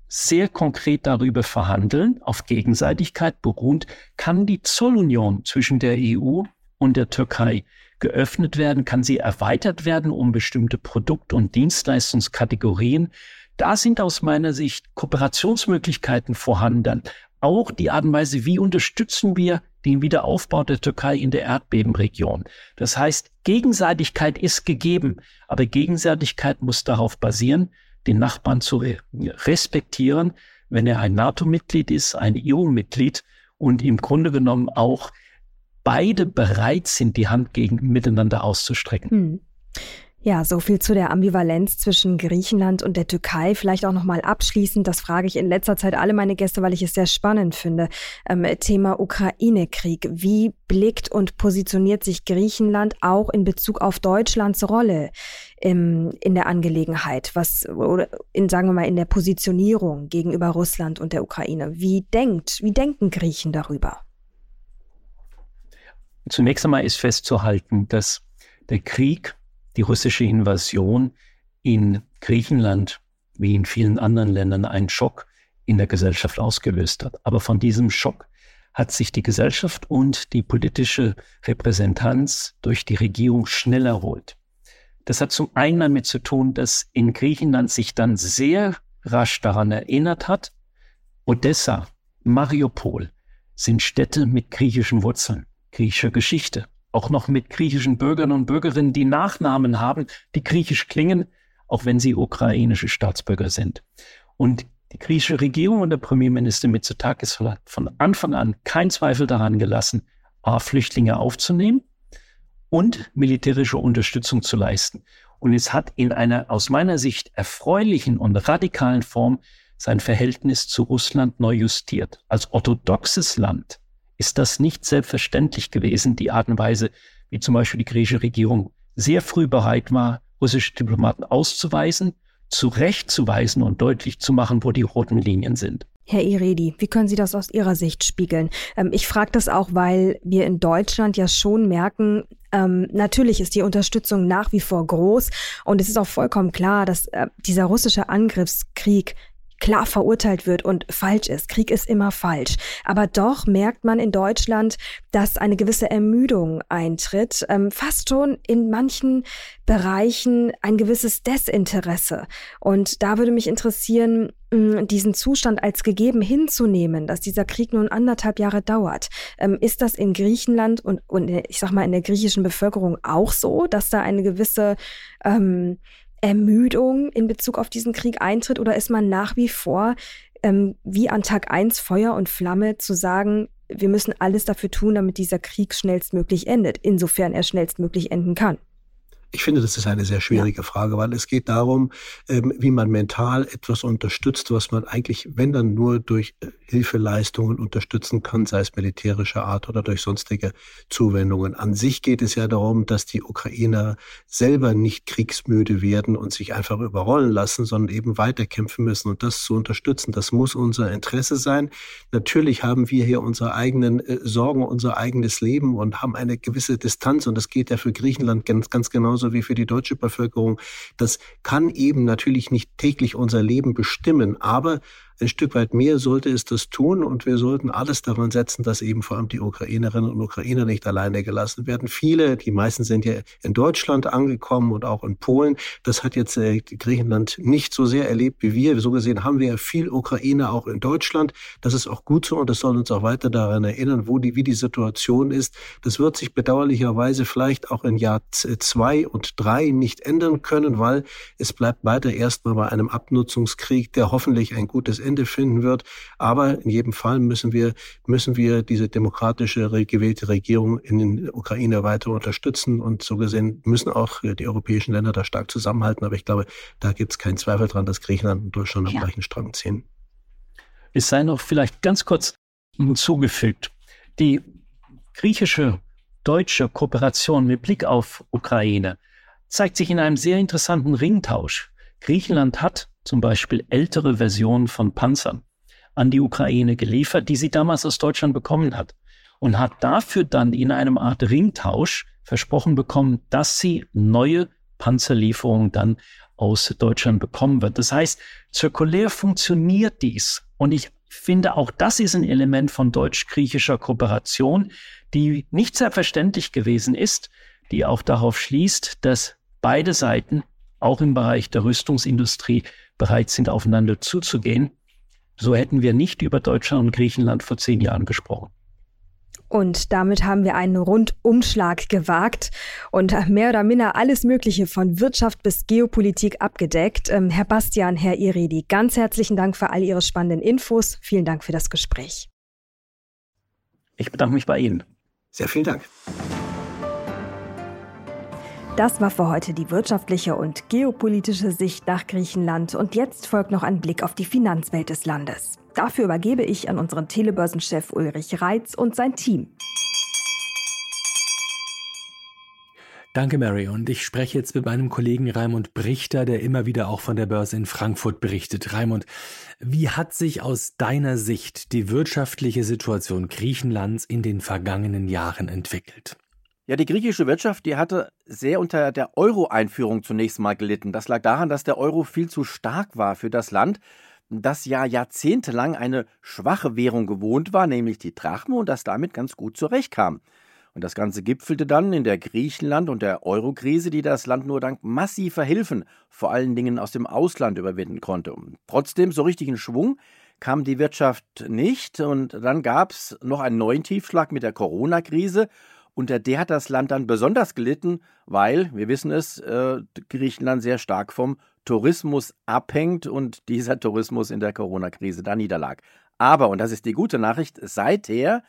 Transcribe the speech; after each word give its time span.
sehr 0.10 0.48
konkret 0.50 1.08
darüber 1.08 1.44
verhandeln, 1.44 2.22
auf 2.22 2.46
Gegenseitigkeit 2.46 3.42
beruhend, 3.42 3.88
kann 4.18 4.46
die 4.46 4.62
Zollunion 4.62 5.44
zwischen 5.46 5.80
der 5.80 5.98
EU 5.98 6.44
und 6.78 6.98
der 6.98 7.10
Türkei 7.10 7.64
geöffnet 8.00 8.58
werden, 8.58 8.86
kann 8.86 9.04
sie 9.04 9.18
erweitert 9.18 9.86
werden 9.86 10.12
um 10.12 10.32
bestimmte 10.32 10.78
Produkt- 10.78 11.34
und 11.34 11.56
Dienstleistungskategorien. 11.56 13.10
Da 13.56 13.76
sind 13.76 14.00
aus 14.00 14.22
meiner 14.22 14.54
Sicht 14.54 14.94
Kooperationsmöglichkeiten 14.94 16.36
vorhanden. 16.36 17.02
Auch 17.40 17.72
die 17.72 17.92
Art 17.92 18.06
und 18.06 18.14
Weise, 18.14 18.46
wie 18.46 18.60
unterstützen 18.60 19.38
wir 19.38 19.62
den 19.86 20.02
Wiederaufbau 20.02 20.64
der 20.64 20.82
Türkei 20.82 21.16
in 21.16 21.32
der 21.32 21.44
Erdbebenregion. 21.44 22.44
Das 22.76 22.98
heißt, 22.98 23.32
Gegenseitigkeit 23.44 24.38
ist 24.38 24.66
gegeben, 24.66 25.18
aber 25.48 25.66
Gegenseitigkeit 25.66 26.62
muss 26.62 26.84
darauf 26.84 27.18
basieren, 27.18 27.72
den 28.08 28.20
Nachbarn 28.20 28.62
zu 28.62 28.84
respektieren, 29.14 30.34
wenn 30.70 30.88
er 30.88 31.00
ein 31.00 31.14
NATO-Mitglied 31.14 31.92
ist, 31.92 32.16
ein 32.16 32.36
EU-Mitglied 32.38 33.24
und 33.58 33.84
im 33.84 33.98
Grunde 33.98 34.32
genommen 34.32 34.70
auch 34.70 35.12
beide 35.84 36.26
bereit 36.26 36.88
sind, 36.88 37.16
die 37.16 37.28
Hand 37.30 37.54
gegen 37.54 37.76
miteinander 37.82 38.44
auszustrecken. 38.44 39.10
Hm. 39.10 39.40
Ja, 40.28 40.44
so 40.44 40.60
viel 40.60 40.80
zu 40.80 40.94
der 40.94 41.12
Ambivalenz 41.12 41.78
zwischen 41.78 42.18
Griechenland 42.18 42.84
und 42.84 42.98
der 42.98 43.08
Türkei. 43.08 43.56
Vielleicht 43.56 43.86
auch 43.86 43.94
nochmal 43.94 44.20
abschließend, 44.20 44.86
das 44.86 45.00
frage 45.00 45.26
ich 45.26 45.38
in 45.38 45.48
letzter 45.48 45.78
Zeit 45.78 45.96
alle 45.96 46.12
meine 46.12 46.36
Gäste, 46.36 46.62
weil 46.62 46.74
ich 46.74 46.82
es 46.82 46.94
sehr 46.94 47.06
spannend 47.06 47.56
finde. 47.56 47.88
Ähm, 48.28 48.46
Thema 48.60 49.00
Ukraine-Krieg. 49.00 50.10
Wie 50.12 50.54
blickt 50.68 51.10
und 51.10 51.38
positioniert 51.38 52.04
sich 52.04 52.26
Griechenland 52.26 52.96
auch 53.00 53.30
in 53.30 53.46
Bezug 53.46 53.80
auf 53.80 54.02
Deutschlands 54.02 54.68
Rolle 54.70 55.12
im, 55.62 56.12
in 56.20 56.36
der 56.36 56.48
Angelegenheit? 56.48 57.32
Was, 57.34 57.66
oder 57.70 58.10
in, 58.34 58.50
sagen 58.50 58.68
wir 58.68 58.74
mal, 58.74 58.86
in 58.86 58.98
der 58.98 59.06
Positionierung 59.06 60.10
gegenüber 60.10 60.50
Russland 60.50 61.00
und 61.00 61.14
der 61.14 61.24
Ukraine? 61.24 61.72
Wie 61.80 62.02
denkt, 62.02 62.60
wie 62.62 62.74
denken 62.74 63.12
Griechen 63.12 63.54
darüber? 63.54 64.02
Zunächst 66.28 66.66
einmal 66.66 66.84
ist 66.84 66.98
festzuhalten, 66.98 67.88
dass 67.88 68.24
der 68.68 68.80
Krieg 68.80 69.37
die 69.78 69.84
russische 69.84 70.26
Invasion 70.26 71.14
in 71.62 72.02
Griechenland 72.20 73.00
wie 73.38 73.56
in 73.56 73.66
vielen 73.66 74.00
anderen 74.00 74.30
Ländern 74.30 74.66
einen 74.66 74.90
Schock 74.90 75.28
in 75.66 75.78
der 75.78 75.88
Gesellschaft 75.88 76.40
ausgelöst 76.40 77.06
hat. 77.06 77.16
Aber 77.24 77.40
von 77.40 77.60
diesem 77.60 77.90
Schock 77.90 78.28
hat 78.74 78.92
sich 78.92 79.12
die 79.12 79.24
Gesellschaft 79.24 79.90
und 79.90 80.34
die 80.34 80.42
politische 80.44 81.16
Repräsentanz 81.46 82.56
durch 82.62 82.86
die 82.86 82.96
Regierung 82.96 83.46
schnell 83.46 83.86
erholt. 83.86 84.38
Das 85.06 85.22
hat 85.22 85.32
zum 85.32 85.52
einen 85.54 85.80
damit 85.80 86.06
zu 86.06 86.20
tun, 86.20 86.54
dass 86.54 86.90
in 86.94 87.14
Griechenland 87.14 87.72
sich 87.72 87.96
dann 87.96 88.18
sehr 88.18 88.76
rasch 89.04 89.40
daran 89.42 89.72
erinnert 89.72 90.28
hat, 90.28 90.52
Odessa, 91.26 91.88
Mariupol 92.24 93.12
sind 93.56 93.82
Städte 93.82 94.26
mit 94.26 94.52
griechischen 94.52 95.04
Wurzeln, 95.04 95.46
griechischer 95.72 96.12
Geschichte 96.12 96.68
auch 96.98 97.12
noch 97.12 97.28
mit 97.28 97.52
griechischen 97.52 98.00
Bürgern 98.00 98.32
und 98.32 98.48
Bürgerinnen, 98.48 98.92
die 98.92 99.06
Nachnamen 99.06 99.80
haben, 99.80 100.08
die 100.34 100.44
griechisch 100.44 100.88
klingen, 100.88 101.26
auch 101.68 101.86
wenn 101.86 102.00
sie 102.00 102.16
ukrainische 102.16 102.88
Staatsbürger 102.88 103.52
sind. 103.52 103.84
Und 104.36 104.66
die 104.92 104.98
griechische 104.98 105.40
Regierung 105.40 105.82
und 105.82 105.92
der 105.92 105.98
Premierminister 105.98 106.68
Mitsotakis 106.68 107.40
hat 107.40 107.62
von 107.66 107.92
Anfang 108.00 108.34
an 108.34 108.56
keinen 108.64 108.90
Zweifel 108.90 109.28
daran 109.28 109.60
gelassen, 109.60 110.08
A, 110.42 110.58
Flüchtlinge 110.58 111.18
aufzunehmen 111.18 111.84
und 112.70 113.12
militärische 113.14 113.78
Unterstützung 113.78 114.42
zu 114.42 114.58
leisten. 114.58 115.04
Und 115.38 115.54
es 115.54 115.74
hat 115.74 115.94
in 115.98 116.12
einer 116.12 116.50
aus 116.50 116.72
meiner 116.72 116.98
Sicht 116.98 117.30
erfreulichen 117.36 118.18
und 118.18 118.36
radikalen 118.36 119.04
Form 119.04 119.40
sein 119.78 120.00
Verhältnis 120.00 120.68
zu 120.68 120.82
Russland 120.82 121.40
neu 121.40 121.54
justiert. 121.54 122.24
Als 122.28 122.52
orthodoxes 122.52 123.38
Land 123.38 123.80
ist 124.18 124.38
das 124.38 124.60
nicht 124.60 124.86
selbstverständlich 124.86 125.72
gewesen, 125.72 126.16
die 126.16 126.32
Art 126.32 126.48
und 126.48 126.58
Weise, 126.58 126.92
wie 127.30 127.40
zum 127.40 127.54
Beispiel 127.54 127.80
die 127.80 127.86
griechische 127.86 128.22
Regierung 128.22 128.72
sehr 128.96 129.22
früh 129.22 129.48
bereit 129.48 129.92
war, 129.92 130.22
russische 130.42 130.74
Diplomaten 130.74 131.24
auszuweisen, 131.24 132.14
zurechtzuweisen 132.50 133.62
und 133.62 133.82
deutlich 133.82 134.20
zu 134.20 134.34
machen, 134.34 134.64
wo 134.64 134.72
die 134.72 134.82
roten 134.82 135.18
Linien 135.18 135.56
sind. 135.56 135.86
Herr 136.10 136.24
Iredi, 136.24 136.74
wie 136.78 136.88
können 136.88 137.10
Sie 137.10 137.18
das 137.18 137.36
aus 137.36 137.50
Ihrer 137.50 137.76
Sicht 137.76 138.06
spiegeln? 138.06 138.50
Ähm, 138.78 138.92
ich 138.94 139.08
frage 139.08 139.32
das 139.34 139.50
auch, 139.50 139.70
weil 139.74 140.20
wir 140.24 140.46
in 140.46 140.60
Deutschland 140.60 141.18
ja 141.18 141.28
schon 141.28 141.68
merken, 141.68 142.24
ähm, 142.54 142.88
natürlich 142.94 143.42
ist 143.42 143.56
die 143.56 143.62
Unterstützung 143.62 144.26
nach 144.26 144.54
wie 144.54 144.62
vor 144.62 144.88
groß 144.88 145.30
und 145.66 145.82
es 145.82 145.90
ist 145.90 145.98
auch 145.98 146.08
vollkommen 146.08 146.54
klar, 146.54 146.86
dass 146.86 147.08
äh, 147.08 147.28
dieser 147.46 147.66
russische 147.66 148.08
Angriffskrieg 148.08 149.16
klar 149.60 149.86
verurteilt 149.86 150.46
wird 150.46 150.64
und 150.64 150.86
falsch 150.90 151.28
ist. 151.28 151.50
Krieg 151.50 151.72
ist 151.72 151.90
immer 151.90 152.12
falsch. 152.12 152.56
Aber 152.84 153.08
doch 153.08 153.48
merkt 153.48 153.84
man 153.84 154.00
in 154.00 154.12
Deutschland, 154.12 154.78
dass 155.12 155.38
eine 155.38 155.56
gewisse 155.56 155.90
Ermüdung 155.90 156.62
eintritt, 156.70 157.46
ähm, 157.50 157.72
fast 157.72 158.10
schon 158.10 158.38
in 158.48 158.70
manchen 158.70 159.24
Bereichen 159.66 160.52
ein 160.62 160.78
gewisses 160.78 161.24
Desinteresse. 161.24 162.28
Und 162.60 163.02
da 163.04 163.18
würde 163.18 163.32
mich 163.32 163.48
interessieren, 163.48 164.32
mh, 164.52 164.84
diesen 164.84 165.14
Zustand 165.14 165.64
als 165.64 165.84
gegeben 165.84 166.22
hinzunehmen, 166.22 167.08
dass 167.08 167.20
dieser 167.20 167.46
Krieg 167.46 167.74
nun 167.74 167.90
anderthalb 167.90 168.40
Jahre 168.40 168.62
dauert. 168.62 169.10
Ähm, 169.38 169.58
ist 169.60 169.82
das 169.82 169.96
in 169.96 170.14
Griechenland 170.14 170.82
und, 170.82 171.02
und 171.08 171.30
ich 171.30 171.60
sag 171.60 171.72
mal 171.72 171.84
in 171.84 171.92
der 171.92 172.02
griechischen 172.02 172.44
Bevölkerung 172.44 172.98
auch 173.04 173.32
so, 173.32 173.68
dass 173.68 173.90
da 173.90 174.02
eine 174.02 174.24
gewisse 174.24 174.76
ähm, 175.26 175.80
Ermüdung 176.22 177.10
in 177.10 177.28
Bezug 177.28 177.58
auf 177.58 177.70
diesen 177.70 177.94
Krieg 177.94 178.22
eintritt 178.22 178.60
oder 178.60 178.76
ist 178.76 178.90
man 178.90 179.10
nach 179.10 179.36
wie 179.36 179.50
vor 179.50 179.96
ähm, 180.44 180.76
wie 180.84 181.10
an 181.10 181.24
Tag 181.24 181.52
eins 181.52 181.80
Feuer 181.80 182.14
und 182.14 182.30
Flamme 182.30 182.78
zu 182.78 182.94
sagen, 182.94 183.50
wir 183.70 183.90
müssen 183.90 184.14
alles 184.20 184.46
dafür 184.46 184.72
tun, 184.72 184.96
damit 184.96 185.18
dieser 185.18 185.40
Krieg 185.40 185.74
schnellstmöglich 185.74 186.48
endet, 186.48 186.78
insofern 186.78 187.34
er 187.34 187.44
schnellstmöglich 187.44 188.12
enden 188.12 188.36
kann? 188.36 188.58
Ich 189.32 189.44
finde, 189.44 189.62
das 189.62 189.78
ist 189.78 189.88
eine 189.88 190.06
sehr 190.06 190.22
schwierige. 190.22 190.64
Frage, 190.64 190.98
weil 190.98 191.14
es 191.14 191.28
geht 191.28 191.50
darum, 191.50 191.92
ähm, 192.30 192.54
wie 192.58 192.72
man 192.72 192.90
mental 192.90 193.44
etwas 193.46 193.84
unterstützt, 193.84 194.52
was 194.52 194.72
man 194.72 194.86
eigentlich, 194.86 195.28
wenn 195.34 195.52
dann 195.52 195.74
nur 195.74 196.00
durch 196.00 196.36
äh, 196.40 196.48
Hilfeleistungen 196.66 197.58
unterstützen 197.58 198.24
kann, 198.24 198.46
sei 198.46 198.60
es 198.62 198.76
militärischer 198.76 199.46
Art 199.46 199.70
oder 199.70 199.84
durch 199.84 200.02
sonstige 200.02 200.52
Zuwendungen. 200.90 201.56
An 201.56 201.74
sich 201.74 202.02
geht 202.02 202.22
es 202.22 202.36
ja 202.36 202.48
darum, 202.48 202.86
dass 202.86 203.06
die 203.06 203.22
Ukrainer 203.22 203.96
selber 204.26 204.74
nicht 204.74 205.06
kriegsmüde 205.06 205.82
werden 205.82 206.16
und 206.16 206.34
sich 206.34 206.54
einfach 206.54 206.80
überrollen 206.80 207.32
lassen, 207.32 207.66
sondern 207.66 207.96
eben 207.96 208.18
weiterkämpfen 208.18 208.86
müssen 208.86 209.10
und 209.10 209.24
das 209.24 209.44
zu 209.44 209.56
unterstützen. 209.56 210.12
Das 210.12 210.32
muss 210.32 210.56
unser 210.56 210.92
Interesse 210.92 211.36
sein. 211.36 211.70
Natürlich 212.12 212.64
haben 212.64 212.90
wir 212.90 213.06
hier 213.06 213.22
unsere 213.22 213.54
eigenen 213.54 214.00
äh, 214.00 214.20
Sorgen, 214.24 214.64
unser 214.64 214.98
eigenes 214.98 215.42
Leben 215.42 215.76
und 215.76 216.02
haben 216.02 216.16
eine 216.16 216.38
gewisse 216.38 216.78
Distanz 216.78 217.28
und 217.28 217.36
das 217.36 217.50
geht 217.50 217.70
ja 217.70 217.78
für 217.78 217.92
Griechenland 217.92 218.46
ganz, 218.46 218.70
ganz 218.70 218.90
genau 218.90 219.17
genauso 219.18 219.34
wie 219.34 219.42
für 219.42 219.56
die 219.56 219.66
deutsche 219.66 219.96
Bevölkerung. 219.96 220.60
Das 220.96 221.18
kann 221.42 221.70
eben 221.70 222.06
natürlich 222.06 222.52
nicht 222.52 222.78
täglich 222.78 223.16
unser 223.16 223.42
Leben 223.42 223.74
bestimmen, 223.74 224.40
aber 224.40 224.80
Ein 225.20 225.30
Stück 225.30 225.56
weit 225.56 225.74
mehr 225.74 225.98
sollte 225.98 226.30
es 226.30 226.46
das 226.46 226.70
tun 226.70 227.04
und 227.04 227.26
wir 227.26 227.40
sollten 227.40 227.72
alles 227.72 228.04
daran 228.04 228.30
setzen, 228.30 228.62
dass 228.62 228.84
eben 228.84 229.02
vor 229.02 229.18
allem 229.18 229.28
die 229.28 229.40
Ukrainerinnen 229.40 230.12
und 230.12 230.22
Ukrainer 230.22 230.64
nicht 230.64 230.86
alleine 230.86 231.24
gelassen 231.24 231.66
werden. 231.66 231.88
Viele, 231.88 232.38
die 232.38 232.52
meisten 232.52 232.84
sind 232.84 233.04
ja 233.04 233.14
in 233.42 233.56
Deutschland 233.56 234.06
angekommen 234.06 234.72
und 234.72 234.86
auch 234.86 235.04
in 235.04 235.18
Polen. 235.18 235.58
Das 235.82 236.04
hat 236.04 236.16
jetzt 236.16 236.38
äh, 236.38 236.60
Griechenland 236.60 237.40
nicht 237.40 237.74
so 237.74 237.88
sehr 237.88 238.08
erlebt 238.08 238.44
wie 238.44 238.54
wir. 238.54 238.80
So 238.80 238.92
gesehen 238.92 239.24
haben 239.24 239.40
wir 239.40 239.48
ja 239.48 239.58
viel 239.58 239.90
Ukrainer 239.90 240.54
auch 240.54 240.68
in 240.68 240.80
Deutschland. 240.80 241.34
Das 241.62 241.74
ist 241.74 241.88
auch 241.88 242.06
gut 242.06 242.28
so 242.28 242.38
und 242.38 242.48
das 242.48 242.60
soll 242.60 242.78
uns 242.78 242.92
auch 242.92 243.02
weiter 243.02 243.32
daran 243.32 243.64
erinnern, 243.64 244.08
wo 244.08 244.20
die, 244.20 244.36
wie 244.36 244.44
die 244.44 244.54
Situation 244.54 245.32
ist. 245.32 245.56
Das 245.82 245.98
wird 245.98 246.16
sich 246.16 246.36
bedauerlicherweise 246.36 247.26
vielleicht 247.26 247.72
auch 247.72 247.84
in 247.84 247.98
Jahr 247.98 248.22
zwei 248.32 249.08
und 249.08 249.34
drei 249.38 249.72
nicht 249.72 250.02
ändern 250.02 250.44
können, 250.44 250.78
weil 250.78 251.06
es 251.40 251.54
bleibt 251.54 251.84
weiter 251.84 252.14
erstmal 252.14 252.54
bei 252.54 252.68
einem 252.68 252.90
Abnutzungskrieg, 252.90 253.94
der 253.94 254.12
hoffentlich 254.12 254.56
ein 254.56 254.68
gutes 254.68 255.00
Ende 255.08 255.26
finden 255.26 255.64
wird. 255.64 255.84
Aber 256.18 256.62
in 256.62 256.70
jedem 256.70 256.94
Fall 256.94 257.20
müssen 257.20 257.54
wir, 257.54 257.74
müssen 258.06 258.36
wir 258.36 258.62
diese 258.64 258.90
demokratische 258.90 259.70
gewählte 259.86 260.28
Regierung 260.28 260.80
in 260.80 261.00
den 261.00 261.30
Ukraine 261.30 261.84
weiter 261.84 262.12
unterstützen. 262.12 262.82
Und 262.82 263.02
so 263.02 263.18
gesehen 263.18 263.62
müssen 263.66 263.92
auch 263.92 264.22
die 264.22 264.48
europäischen 264.48 264.94
Länder 264.94 265.12
da 265.12 265.24
stark 265.24 265.50
zusammenhalten. 265.50 266.06
Aber 266.06 266.16
ich 266.16 266.26
glaube, 266.26 266.46
da 266.80 266.92
gibt 266.92 267.14
es 267.14 267.18
keinen 267.18 267.38
Zweifel 267.38 267.68
dran, 267.68 267.86
dass 267.86 268.02
Griechenland 268.02 268.44
und 268.44 268.56
Deutschland 268.56 268.88
am 268.88 268.94
ja. 268.94 269.02
gleichen 269.02 269.22
Strang 269.22 269.54
ziehen. 269.54 269.86
Es 270.94 271.10
sei 271.10 271.24
noch 271.24 271.40
vielleicht 271.40 271.82
ganz 271.82 272.06
kurz 272.06 272.36
hinzugefügt. 272.76 273.72
Die 274.20 274.42
griechische 275.14 275.80
deutsche 276.24 276.70
Kooperation 276.70 277.46
mit 277.46 277.62
Blick 277.62 277.86
auf 277.86 278.24
Ukraine 278.32 278.98
zeigt 279.48 279.78
sich 279.78 279.90
in 279.90 280.00
einem 280.00 280.18
sehr 280.18 280.38
interessanten 280.38 280.94
Ringtausch. 280.94 281.72
Griechenland 282.02 282.62
hat 282.62 282.90
zum 283.08 283.22
Beispiel 283.22 283.66
ältere 283.70 284.18
Versionen 284.18 284.68
von 284.68 284.94
Panzern 284.94 285.44
an 285.96 286.12
die 286.12 286.20
Ukraine 286.20 286.76
geliefert, 286.76 287.30
die 287.30 287.38
sie 287.38 287.50
damals 287.50 287.86
aus 287.86 287.98
Deutschland 287.98 288.34
bekommen 288.34 288.76
hat 288.76 288.96
und 289.40 289.58
hat 289.58 289.72
dafür 289.82 290.26
dann 290.26 290.54
in 290.54 290.72
einem 290.72 290.98
Art 290.98 291.24
Ringtausch 291.24 292.06
versprochen 292.24 292.76
bekommen, 292.76 293.22
dass 293.30 293.60
sie 293.60 293.86
neue 293.94 294.50
Panzerlieferungen 294.78 295.72
dann 295.72 295.98
aus 296.36 296.76
Deutschland 296.78 297.20
bekommen 297.20 297.62
wird. 297.62 297.78
Das 297.78 297.92
heißt, 297.92 298.20
zirkulär 298.52 299.10
funktioniert 299.10 300.02
dies. 300.02 300.44
Und 300.58 300.74
ich 300.74 300.92
finde, 301.10 301.56
auch 301.56 301.72
das 301.72 302.00
ist 302.00 302.14
ein 302.14 302.26
Element 302.26 302.70
von 302.70 302.92
deutsch-griechischer 302.92 303.78
Kooperation, 303.78 304.72
die 305.14 305.48
nicht 305.50 305.78
selbstverständlich 305.78 306.52
gewesen 306.52 306.94
ist, 306.94 307.30
die 307.72 307.86
auch 307.86 308.02
darauf 308.02 308.40
schließt, 308.40 309.06
dass 309.06 309.36
beide 309.62 309.94
Seiten 309.94 310.44
auch 310.80 311.02
im 311.02 311.14
Bereich 311.14 311.50
der 311.50 311.64
Rüstungsindustrie 311.64 312.64
bereit 312.98 313.30
sind, 313.30 313.50
aufeinander 313.50 314.02
zuzugehen. 314.02 314.72
So 315.36 315.56
hätten 315.56 315.82
wir 315.82 315.94
nicht 315.94 316.22
über 316.22 316.40
Deutschland 316.40 316.86
und 316.86 316.92
Griechenland 316.92 317.44
vor 317.44 317.58
zehn 317.58 317.80
Jahren 317.80 318.06
gesprochen. 318.06 318.50
Und 319.50 319.94
damit 319.94 320.24
haben 320.24 320.44
wir 320.44 320.56
einen 320.56 320.76
Rundumschlag 320.76 321.88
gewagt 321.88 322.52
und 322.92 323.14
mehr 323.30 323.50
oder 323.50 323.64
minder 323.64 323.96
alles 323.96 324.24
Mögliche 324.24 324.68
von 324.68 325.00
Wirtschaft 325.00 325.42
bis 325.42 325.66
Geopolitik 325.68 326.42
abgedeckt. 326.42 327.10
Ähm, 327.10 327.30
Herr 327.30 327.46
Bastian, 327.46 327.96
Herr 327.96 328.18
Iredi, 328.18 328.66
ganz 328.68 328.98
herzlichen 328.98 329.38
Dank 329.38 329.56
für 329.56 329.70
all 329.70 329.84
Ihre 329.84 330.02
spannenden 330.02 330.42
Infos. 330.42 330.98
Vielen 331.02 331.24
Dank 331.24 331.44
für 331.44 331.54
das 331.54 331.70
Gespräch. 331.70 332.30
Ich 333.96 334.12
bedanke 334.12 334.36
mich 334.36 334.46
bei 334.46 334.60
Ihnen. 334.60 334.84
Sehr 335.32 335.48
vielen 335.48 335.66
Dank. 335.66 335.82
Das 338.78 339.02
war 339.02 339.10
für 339.10 339.28
heute 339.28 339.56
die 339.56 339.72
wirtschaftliche 339.72 340.36
und 340.36 340.70
geopolitische 340.70 341.52
Sicht 341.52 341.88
nach 341.88 342.06
Griechenland 342.06 342.76
und 342.76 342.94
jetzt 342.94 343.26
folgt 343.26 343.50
noch 343.50 343.64
ein 343.64 343.82
Blick 343.82 344.04
auf 344.04 344.14
die 344.14 344.24
Finanzwelt 344.24 344.92
des 344.92 345.08
Landes. 345.08 345.58
Dafür 345.74 346.06
übergebe 346.06 346.44
ich 346.44 346.70
an 346.70 346.78
unseren 346.78 347.08
Telebörsenchef 347.08 347.92
Ulrich 347.92 348.40
Reitz 348.40 348.76
und 348.76 348.96
sein 348.96 349.16
Team. 349.16 349.48
Danke, 353.14 353.40
Mary. 353.40 353.68
Und 353.68 353.90
ich 353.90 354.06
spreche 354.06 354.38
jetzt 354.38 354.54
mit 354.54 354.66
meinem 354.66 354.90
Kollegen 354.90 355.28
Raimund 355.28 355.74
Brichter, 355.74 356.24
der 356.24 356.42
immer 356.42 356.68
wieder 356.68 356.88
auch 356.88 357.00
von 357.00 357.16
der 357.16 357.26
Börse 357.26 357.58
in 357.58 357.66
Frankfurt 357.66 358.20
berichtet. 358.20 358.74
Raimund, 358.74 359.08
wie 359.60 359.90
hat 359.90 360.14
sich 360.14 360.44
aus 360.44 360.78
deiner 360.78 361.18
Sicht 361.18 361.72
die 361.72 361.90
wirtschaftliche 361.90 362.64
Situation 362.64 363.28
Griechenlands 363.28 364.06
in 364.06 364.22
den 364.22 364.40
vergangenen 364.40 365.08
Jahren 365.08 365.50
entwickelt? 365.50 366.16
Ja, 366.70 366.76
die 366.76 366.86
griechische 366.86 367.28
Wirtschaft, 367.28 367.66
die 367.66 367.78
hatte 367.78 368.12
sehr 368.26 368.60
unter 368.60 368.92
der 368.92 369.18
Euro-Einführung 369.18 370.04
zunächst 370.04 370.38
mal 370.38 370.58
gelitten. 370.58 370.92
Das 370.92 371.08
lag 371.08 371.22
daran, 371.22 371.48
dass 371.48 371.64
der 371.64 371.78
Euro 371.78 372.04
viel 372.04 372.30
zu 372.30 372.44
stark 372.44 372.98
war 372.98 373.16
für 373.16 373.30
das 373.30 373.52
Land, 373.52 373.80
das 374.30 374.66
ja 374.66 374.84
jahrzehntelang 374.84 375.78
eine 375.78 376.06
schwache 376.20 376.76
Währung 376.76 377.08
gewohnt 377.08 377.54
war, 377.54 377.68
nämlich 377.68 378.00
die 378.00 378.14
Drachme, 378.14 378.58
und 378.58 378.68
das 378.68 378.84
damit 378.84 379.14
ganz 379.14 379.38
gut 379.38 379.56
zurechtkam. 379.56 380.20
Und 380.74 380.84
das 380.84 380.94
Ganze 380.94 381.24
gipfelte 381.24 381.66
dann 381.66 381.94
in 381.94 382.04
der 382.04 382.18
Griechenland- 382.18 382.90
und 382.90 383.02
der 383.02 383.26
Euro-Krise, 383.26 383.90
die 383.90 384.02
das 384.02 384.26
Land 384.26 384.46
nur 384.46 384.60
dank 384.60 384.84
massiver 384.84 385.46
Hilfen, 385.46 385.86
vor 386.10 386.34
allen 386.34 386.54
Dingen 386.54 386.80
aus 386.80 386.92
dem 386.92 387.08
Ausland, 387.08 387.58
überwinden 387.58 388.02
konnte. 388.02 388.34
Und 388.34 388.58
trotzdem, 388.68 389.14
so 389.14 389.22
richtig 389.22 389.48
in 389.48 389.56
Schwung 389.56 390.00
kam 390.42 390.66
die 390.66 390.80
Wirtschaft 390.80 391.46
nicht. 391.48 392.02
Und 392.02 392.34
dann 392.34 392.62
gab 392.62 392.92
es 392.92 393.18
noch 393.24 393.40
einen 393.40 393.58
neuen 393.58 393.84
Tiefschlag 393.84 394.34
mit 394.34 394.44
der 394.44 394.52
Corona-Krise. 394.52 395.48
Unter 395.98 396.20
der 396.20 396.38
hat 396.38 396.52
das 396.52 396.70
Land 396.70 396.92
dann 396.92 397.08
besonders 397.08 397.56
gelitten, 397.56 398.02
weil, 398.28 398.70
wir 398.72 398.88
wissen 398.88 399.10
es, 399.10 399.40
äh, 399.40 399.82
Griechenland 400.10 400.62
sehr 400.62 400.78
stark 400.78 401.12
vom 401.12 401.40
Tourismus 401.66 402.36
abhängt 402.46 403.08
und 403.08 403.50
dieser 403.50 403.80
Tourismus 403.80 404.30
in 404.30 404.40
der 404.40 404.54
Corona-Krise 404.54 405.24
da 405.24 405.36
niederlag. 405.36 405.82
Aber, 406.20 406.50
und 406.50 406.60
das 406.60 406.72
ist 406.72 406.86
die 406.86 406.92
gute 406.92 407.18
Nachricht, 407.18 407.58
seither 407.64 408.44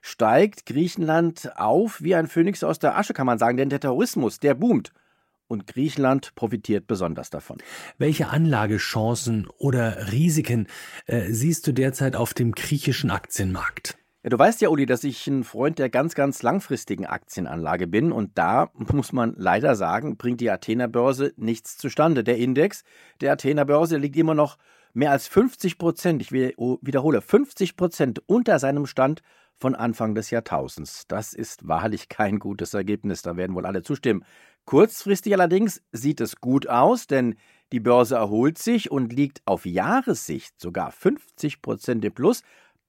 steigt 0.00 0.64
Griechenland 0.64 1.50
auf 1.56 2.00
wie 2.02 2.14
ein 2.14 2.28
Phönix 2.28 2.62
aus 2.62 2.78
der 2.78 2.96
Asche, 2.96 3.14
kann 3.14 3.26
man 3.26 3.38
sagen, 3.38 3.56
denn 3.56 3.68
der 3.68 3.80
Tourismus, 3.80 4.38
der 4.38 4.54
boomt. 4.54 4.92
Und 5.48 5.66
Griechenland 5.66 6.36
profitiert 6.36 6.86
besonders 6.86 7.30
davon. 7.30 7.58
Welche 7.98 8.28
Anlagechancen 8.28 9.48
oder 9.58 10.12
Risiken 10.12 10.68
äh, 11.06 11.32
siehst 11.32 11.66
du 11.66 11.72
derzeit 11.72 12.14
auf 12.14 12.32
dem 12.32 12.52
griechischen 12.52 13.10
Aktienmarkt? 13.10 13.98
Ja, 14.24 14.30
du 14.30 14.38
weißt 14.38 14.60
ja, 14.60 14.68
Uli, 14.68 14.86
dass 14.86 15.02
ich 15.02 15.26
ein 15.26 15.42
Freund 15.42 15.80
der 15.80 15.90
ganz, 15.90 16.14
ganz 16.14 16.44
langfristigen 16.44 17.06
Aktienanlage 17.06 17.88
bin. 17.88 18.12
Und 18.12 18.38
da 18.38 18.70
muss 18.92 19.12
man 19.12 19.34
leider 19.36 19.74
sagen, 19.74 20.16
bringt 20.16 20.40
die 20.40 20.50
Athener 20.50 20.86
Börse 20.86 21.32
nichts 21.36 21.76
zustande. 21.76 22.22
Der 22.22 22.38
Index 22.38 22.84
der 23.20 23.32
Athener 23.32 23.64
Börse 23.64 23.96
liegt 23.96 24.16
immer 24.16 24.34
noch 24.34 24.58
mehr 24.94 25.10
als 25.10 25.26
50 25.26 25.76
Prozent, 25.78 26.22
ich 26.22 26.30
wiederhole, 26.32 27.20
50 27.20 27.76
Prozent 27.76 28.22
unter 28.26 28.58
seinem 28.58 28.86
Stand 28.86 29.22
von 29.58 29.74
Anfang 29.74 30.14
des 30.14 30.30
Jahrtausends. 30.30 31.06
Das 31.08 31.34
ist 31.34 31.66
wahrlich 31.66 32.08
kein 32.08 32.38
gutes 32.38 32.74
Ergebnis, 32.74 33.22
da 33.22 33.36
werden 33.36 33.56
wohl 33.56 33.66
alle 33.66 33.82
zustimmen. 33.82 34.24
Kurzfristig 34.66 35.32
allerdings 35.32 35.82
sieht 35.92 36.20
es 36.20 36.40
gut 36.40 36.68
aus, 36.68 37.06
denn 37.06 37.36
die 37.72 37.80
Börse 37.80 38.16
erholt 38.16 38.58
sich 38.58 38.90
und 38.90 39.12
liegt 39.12 39.40
auf 39.46 39.64
Jahressicht 39.64 40.60
sogar 40.60 40.92
50 40.92 41.62
Prozent 41.62 42.04
im 42.04 42.12
Plus. 42.12 42.42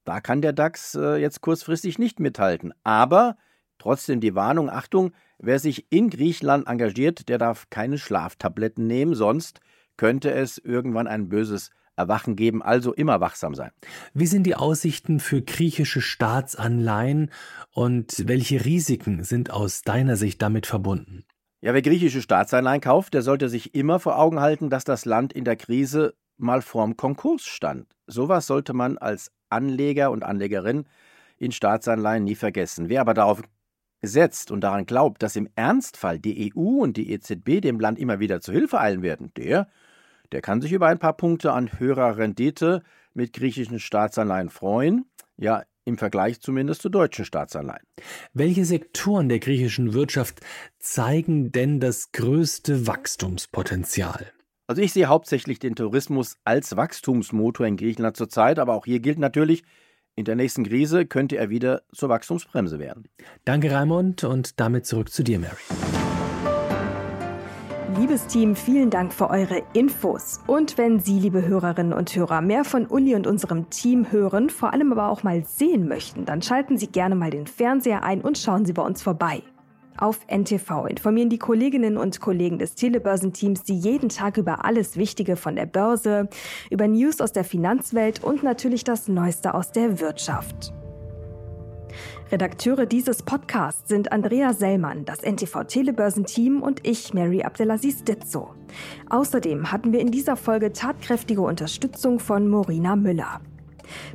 Da 0.03 0.21
kann 0.21 0.41
der 0.41 0.53
DAX 0.53 0.95
äh, 0.95 1.15
jetzt 1.15 1.41
kurzfristig 1.41 1.99
nicht 1.99 2.19
mithalten. 2.19 2.73
Aber 2.83 3.37
trotzdem 3.77 4.19
die 4.19 4.35
Warnung, 4.35 4.69
Achtung, 4.69 5.11
wer 5.37 5.59
sich 5.59 5.91
in 5.91 6.09
Griechenland 6.09 6.67
engagiert, 6.67 7.29
der 7.29 7.37
darf 7.37 7.69
keine 7.69 7.97
Schlaftabletten 7.97 8.87
nehmen, 8.87 9.15
sonst 9.15 9.59
könnte 9.97 10.31
es 10.31 10.57
irgendwann 10.57 11.07
ein 11.07 11.29
böses 11.29 11.69
Erwachen 11.95 12.35
geben, 12.35 12.63
also 12.63 12.93
immer 12.93 13.21
wachsam 13.21 13.53
sein. 13.53 13.71
Wie 14.13 14.25
sind 14.25 14.43
die 14.43 14.55
Aussichten 14.55 15.19
für 15.19 15.41
griechische 15.41 16.01
Staatsanleihen 16.01 17.29
und 17.71 18.27
welche 18.27 18.65
Risiken 18.65 19.23
sind 19.23 19.51
aus 19.51 19.83
deiner 19.83 20.15
Sicht 20.15 20.41
damit 20.41 20.65
verbunden? 20.65 21.23
Ja, 21.61 21.73
wer 21.73 21.81
griechische 21.81 22.21
Staatsanleihen 22.21 22.81
kauft, 22.81 23.13
der 23.13 23.21
sollte 23.21 23.47
sich 23.47 23.75
immer 23.75 23.99
vor 23.99 24.17
Augen 24.17 24.39
halten, 24.39 24.69
dass 24.69 24.83
das 24.83 25.05
Land 25.05 25.33
in 25.33 25.45
der 25.45 25.55
Krise 25.55 26.15
mal 26.37 26.61
vorm 26.61 26.97
Konkurs 26.97 27.43
stand. 27.43 27.87
Sowas 28.07 28.47
sollte 28.47 28.73
man 28.73 28.97
als 28.97 29.31
Anleger 29.49 30.11
und 30.11 30.23
Anlegerin 30.23 30.85
in 31.37 31.51
Staatsanleihen 31.51 32.23
nie 32.23 32.35
vergessen. 32.35 32.89
Wer 32.89 33.01
aber 33.01 33.13
darauf 33.13 33.41
setzt 34.01 34.51
und 34.51 34.61
daran 34.61 34.85
glaubt, 34.85 35.23
dass 35.23 35.35
im 35.35 35.49
Ernstfall 35.55 36.19
die 36.19 36.53
EU 36.53 36.81
und 36.81 36.97
die 36.97 37.11
EZB 37.11 37.61
dem 37.61 37.79
Land 37.79 37.99
immer 37.99 38.19
wieder 38.19 38.41
zu 38.41 38.51
Hilfe 38.51 38.79
eilen 38.79 39.01
werden, 39.01 39.31
der, 39.37 39.67
der 40.31 40.41
kann 40.41 40.61
sich 40.61 40.73
über 40.73 40.87
ein 40.87 40.99
paar 40.99 41.13
Punkte 41.13 41.53
an 41.53 41.79
höherer 41.79 42.17
Rendite 42.17 42.83
mit 43.13 43.33
griechischen 43.33 43.79
Staatsanleihen 43.79 44.49
freuen. 44.49 45.05
Ja, 45.37 45.63
im 45.85 45.97
Vergleich 45.97 46.39
zumindest 46.39 46.81
zu 46.81 46.89
deutschen 46.89 47.25
Staatsanleihen. 47.25 47.85
Welche 48.33 48.65
Sektoren 48.65 49.29
der 49.29 49.39
griechischen 49.39 49.93
Wirtschaft 49.93 50.39
zeigen 50.79 51.51
denn 51.51 51.79
das 51.79 52.11
größte 52.11 52.87
Wachstumspotenzial? 52.87 54.31
Also 54.67 54.81
ich 54.81 54.93
sehe 54.93 55.07
hauptsächlich 55.07 55.59
den 55.59 55.75
Tourismus 55.75 56.37
als 56.45 56.77
Wachstumsmotor 56.77 57.65
in 57.67 57.75
Griechenland 57.75 58.15
zurzeit, 58.15 58.59
aber 58.59 58.73
auch 58.73 58.85
hier 58.85 58.99
gilt 58.99 59.19
natürlich, 59.19 59.63
in 60.15 60.25
der 60.25 60.35
nächsten 60.35 60.63
Krise 60.63 61.05
könnte 61.05 61.37
er 61.37 61.49
wieder 61.49 61.81
zur 61.91 62.09
Wachstumsbremse 62.09 62.79
werden. 62.79 63.09
Danke, 63.45 63.71
Raimund, 63.71 64.23
und 64.23 64.59
damit 64.59 64.85
zurück 64.85 65.09
zu 65.09 65.23
dir, 65.23 65.39
Mary. 65.39 65.57
liebes 67.97 68.27
Team, 68.27 68.55
vielen 68.55 68.89
Dank 68.89 69.13
für 69.13 69.29
eure 69.29 69.63
Infos. 69.73 70.39
Und 70.47 70.77
wenn 70.77 70.99
Sie, 70.99 71.19
liebe 71.19 71.45
Hörerinnen 71.45 71.93
und 71.93 72.15
Hörer, 72.15 72.41
mehr 72.41 72.63
von 72.63 72.87
Uli 72.87 73.15
und 73.15 73.27
unserem 73.27 73.69
Team 73.69 74.11
hören, 74.11 74.49
vor 74.49 74.71
allem 74.71 74.91
aber 74.91 75.09
auch 75.09 75.23
mal 75.23 75.43
sehen 75.45 75.87
möchten, 75.87 76.25
dann 76.25 76.41
schalten 76.41 76.77
Sie 76.77 76.87
gerne 76.87 77.15
mal 77.15 77.31
den 77.31 77.47
Fernseher 77.47 78.03
ein 78.03 78.21
und 78.21 78.37
schauen 78.37 78.65
Sie 78.65 78.73
bei 78.73 78.83
uns 78.83 79.01
vorbei. 79.01 79.43
Auf 79.97 80.19
NTV 80.27 80.85
informieren 80.87 81.29
die 81.29 81.37
Kolleginnen 81.37 81.97
und 81.97 82.19
Kollegen 82.19 82.57
des 82.57 82.75
Telebörsenteams 82.75 83.61
Sie 83.65 83.75
jeden 83.75 84.09
Tag 84.09 84.37
über 84.37 84.65
alles 84.65 84.97
Wichtige 84.97 85.35
von 85.35 85.55
der 85.55 85.65
Börse, 85.65 86.27
über 86.69 86.87
News 86.87 87.21
aus 87.21 87.31
der 87.31 87.43
Finanzwelt 87.43 88.23
und 88.23 88.43
natürlich 88.43 88.83
das 88.83 89.07
Neueste 89.07 89.53
aus 89.53 89.71
der 89.71 89.99
Wirtschaft. 89.99 90.73
Redakteure 92.31 92.87
dieses 92.87 93.21
Podcasts 93.21 93.87
sind 93.87 94.11
Andrea 94.11 94.53
Sellmann, 94.53 95.05
das 95.05 95.21
NTV 95.21 95.65
Telebörsenteam 95.65 96.63
und 96.63 96.85
ich, 96.87 97.13
Mary 97.13 97.43
Abdelaziz 97.43 98.03
Ditzo. 98.03 98.55
Außerdem 99.11 99.71
hatten 99.71 99.93
wir 99.93 99.99
in 99.99 100.09
dieser 100.09 100.35
Folge 100.35 100.73
tatkräftige 100.73 101.41
Unterstützung 101.41 102.19
von 102.19 102.49
Morina 102.49 102.95
Müller. 102.95 103.41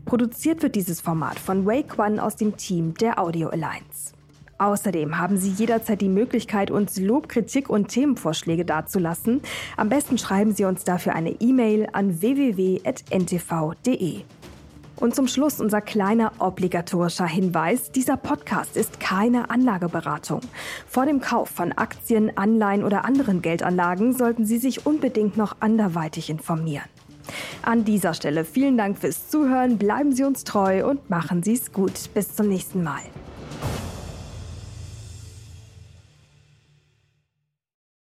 Produziert 0.05 0.63
wird 0.65 0.75
dieses 0.75 1.01
Format 1.01 1.39
von 1.39 1.65
Wake 1.67 1.97
One 1.99 2.21
aus 2.21 2.35
dem 2.35 2.57
Team 2.57 2.95
der 2.95 3.21
Audio 3.21 3.51
Alliance. 3.51 4.18
Außerdem 4.59 5.19
haben 5.19 5.37
Sie 5.39 5.51
jederzeit 5.51 6.01
die 6.01 6.09
Möglichkeit, 6.09 6.71
uns 6.71 6.99
Lob, 6.99 7.29
Kritik 7.29 7.71
und 7.71 7.89
Themenvorschläge 7.89 8.65
dazulassen. 8.65 9.41
Am 9.77 9.89
besten 9.89 10.19
schreiben 10.19 10.53
Sie 10.53 10.65
uns 10.65 10.83
dafür 10.85 11.15
eine 11.15 11.31
E-Mail 11.41 11.89
an 11.93 12.21
www.ntv.de. 12.21 12.85
Und 14.97 15.15
zum 15.15 15.29
Schluss 15.29 15.61
unser 15.61 15.81
kleiner 15.81 16.33
obligatorischer 16.41 17.27
Hinweis. 17.27 17.93
Dieser 17.93 18.17
Podcast 18.17 18.77
ist 18.77 18.99
keine 18.99 19.49
Anlageberatung. 19.49 20.41
Vor 20.89 21.07
dem 21.07 21.21
Kauf 21.21 21.51
von 21.51 21.71
Aktien, 21.73 22.37
Anleihen 22.37 22.83
oder 22.83 23.05
anderen 23.05 23.41
Geldanlagen 23.41 24.13
sollten 24.13 24.45
Sie 24.45 24.59
sich 24.59 24.87
unbedingt 24.87 25.37
noch 25.37 25.55
anderweitig 25.61 26.31
informieren. 26.31 26.89
An 27.63 27.85
dieser 27.85 28.13
Stelle 28.15 28.45
vielen 28.45 28.77
Dank 28.77 28.99
fürs 28.99 29.29
Zuhören, 29.29 29.79
bleiben 29.79 30.13
Sie 30.13 30.25
uns 30.25 30.43
treu 30.43 30.85
und 30.89 31.09
machen 31.11 31.45
Sie 31.45 31.55
es 31.55 31.73
gut. 31.73 32.13
Bis 32.15 32.35
zum 32.35 32.49
nächsten 32.49 32.83
Mal. 32.83 33.03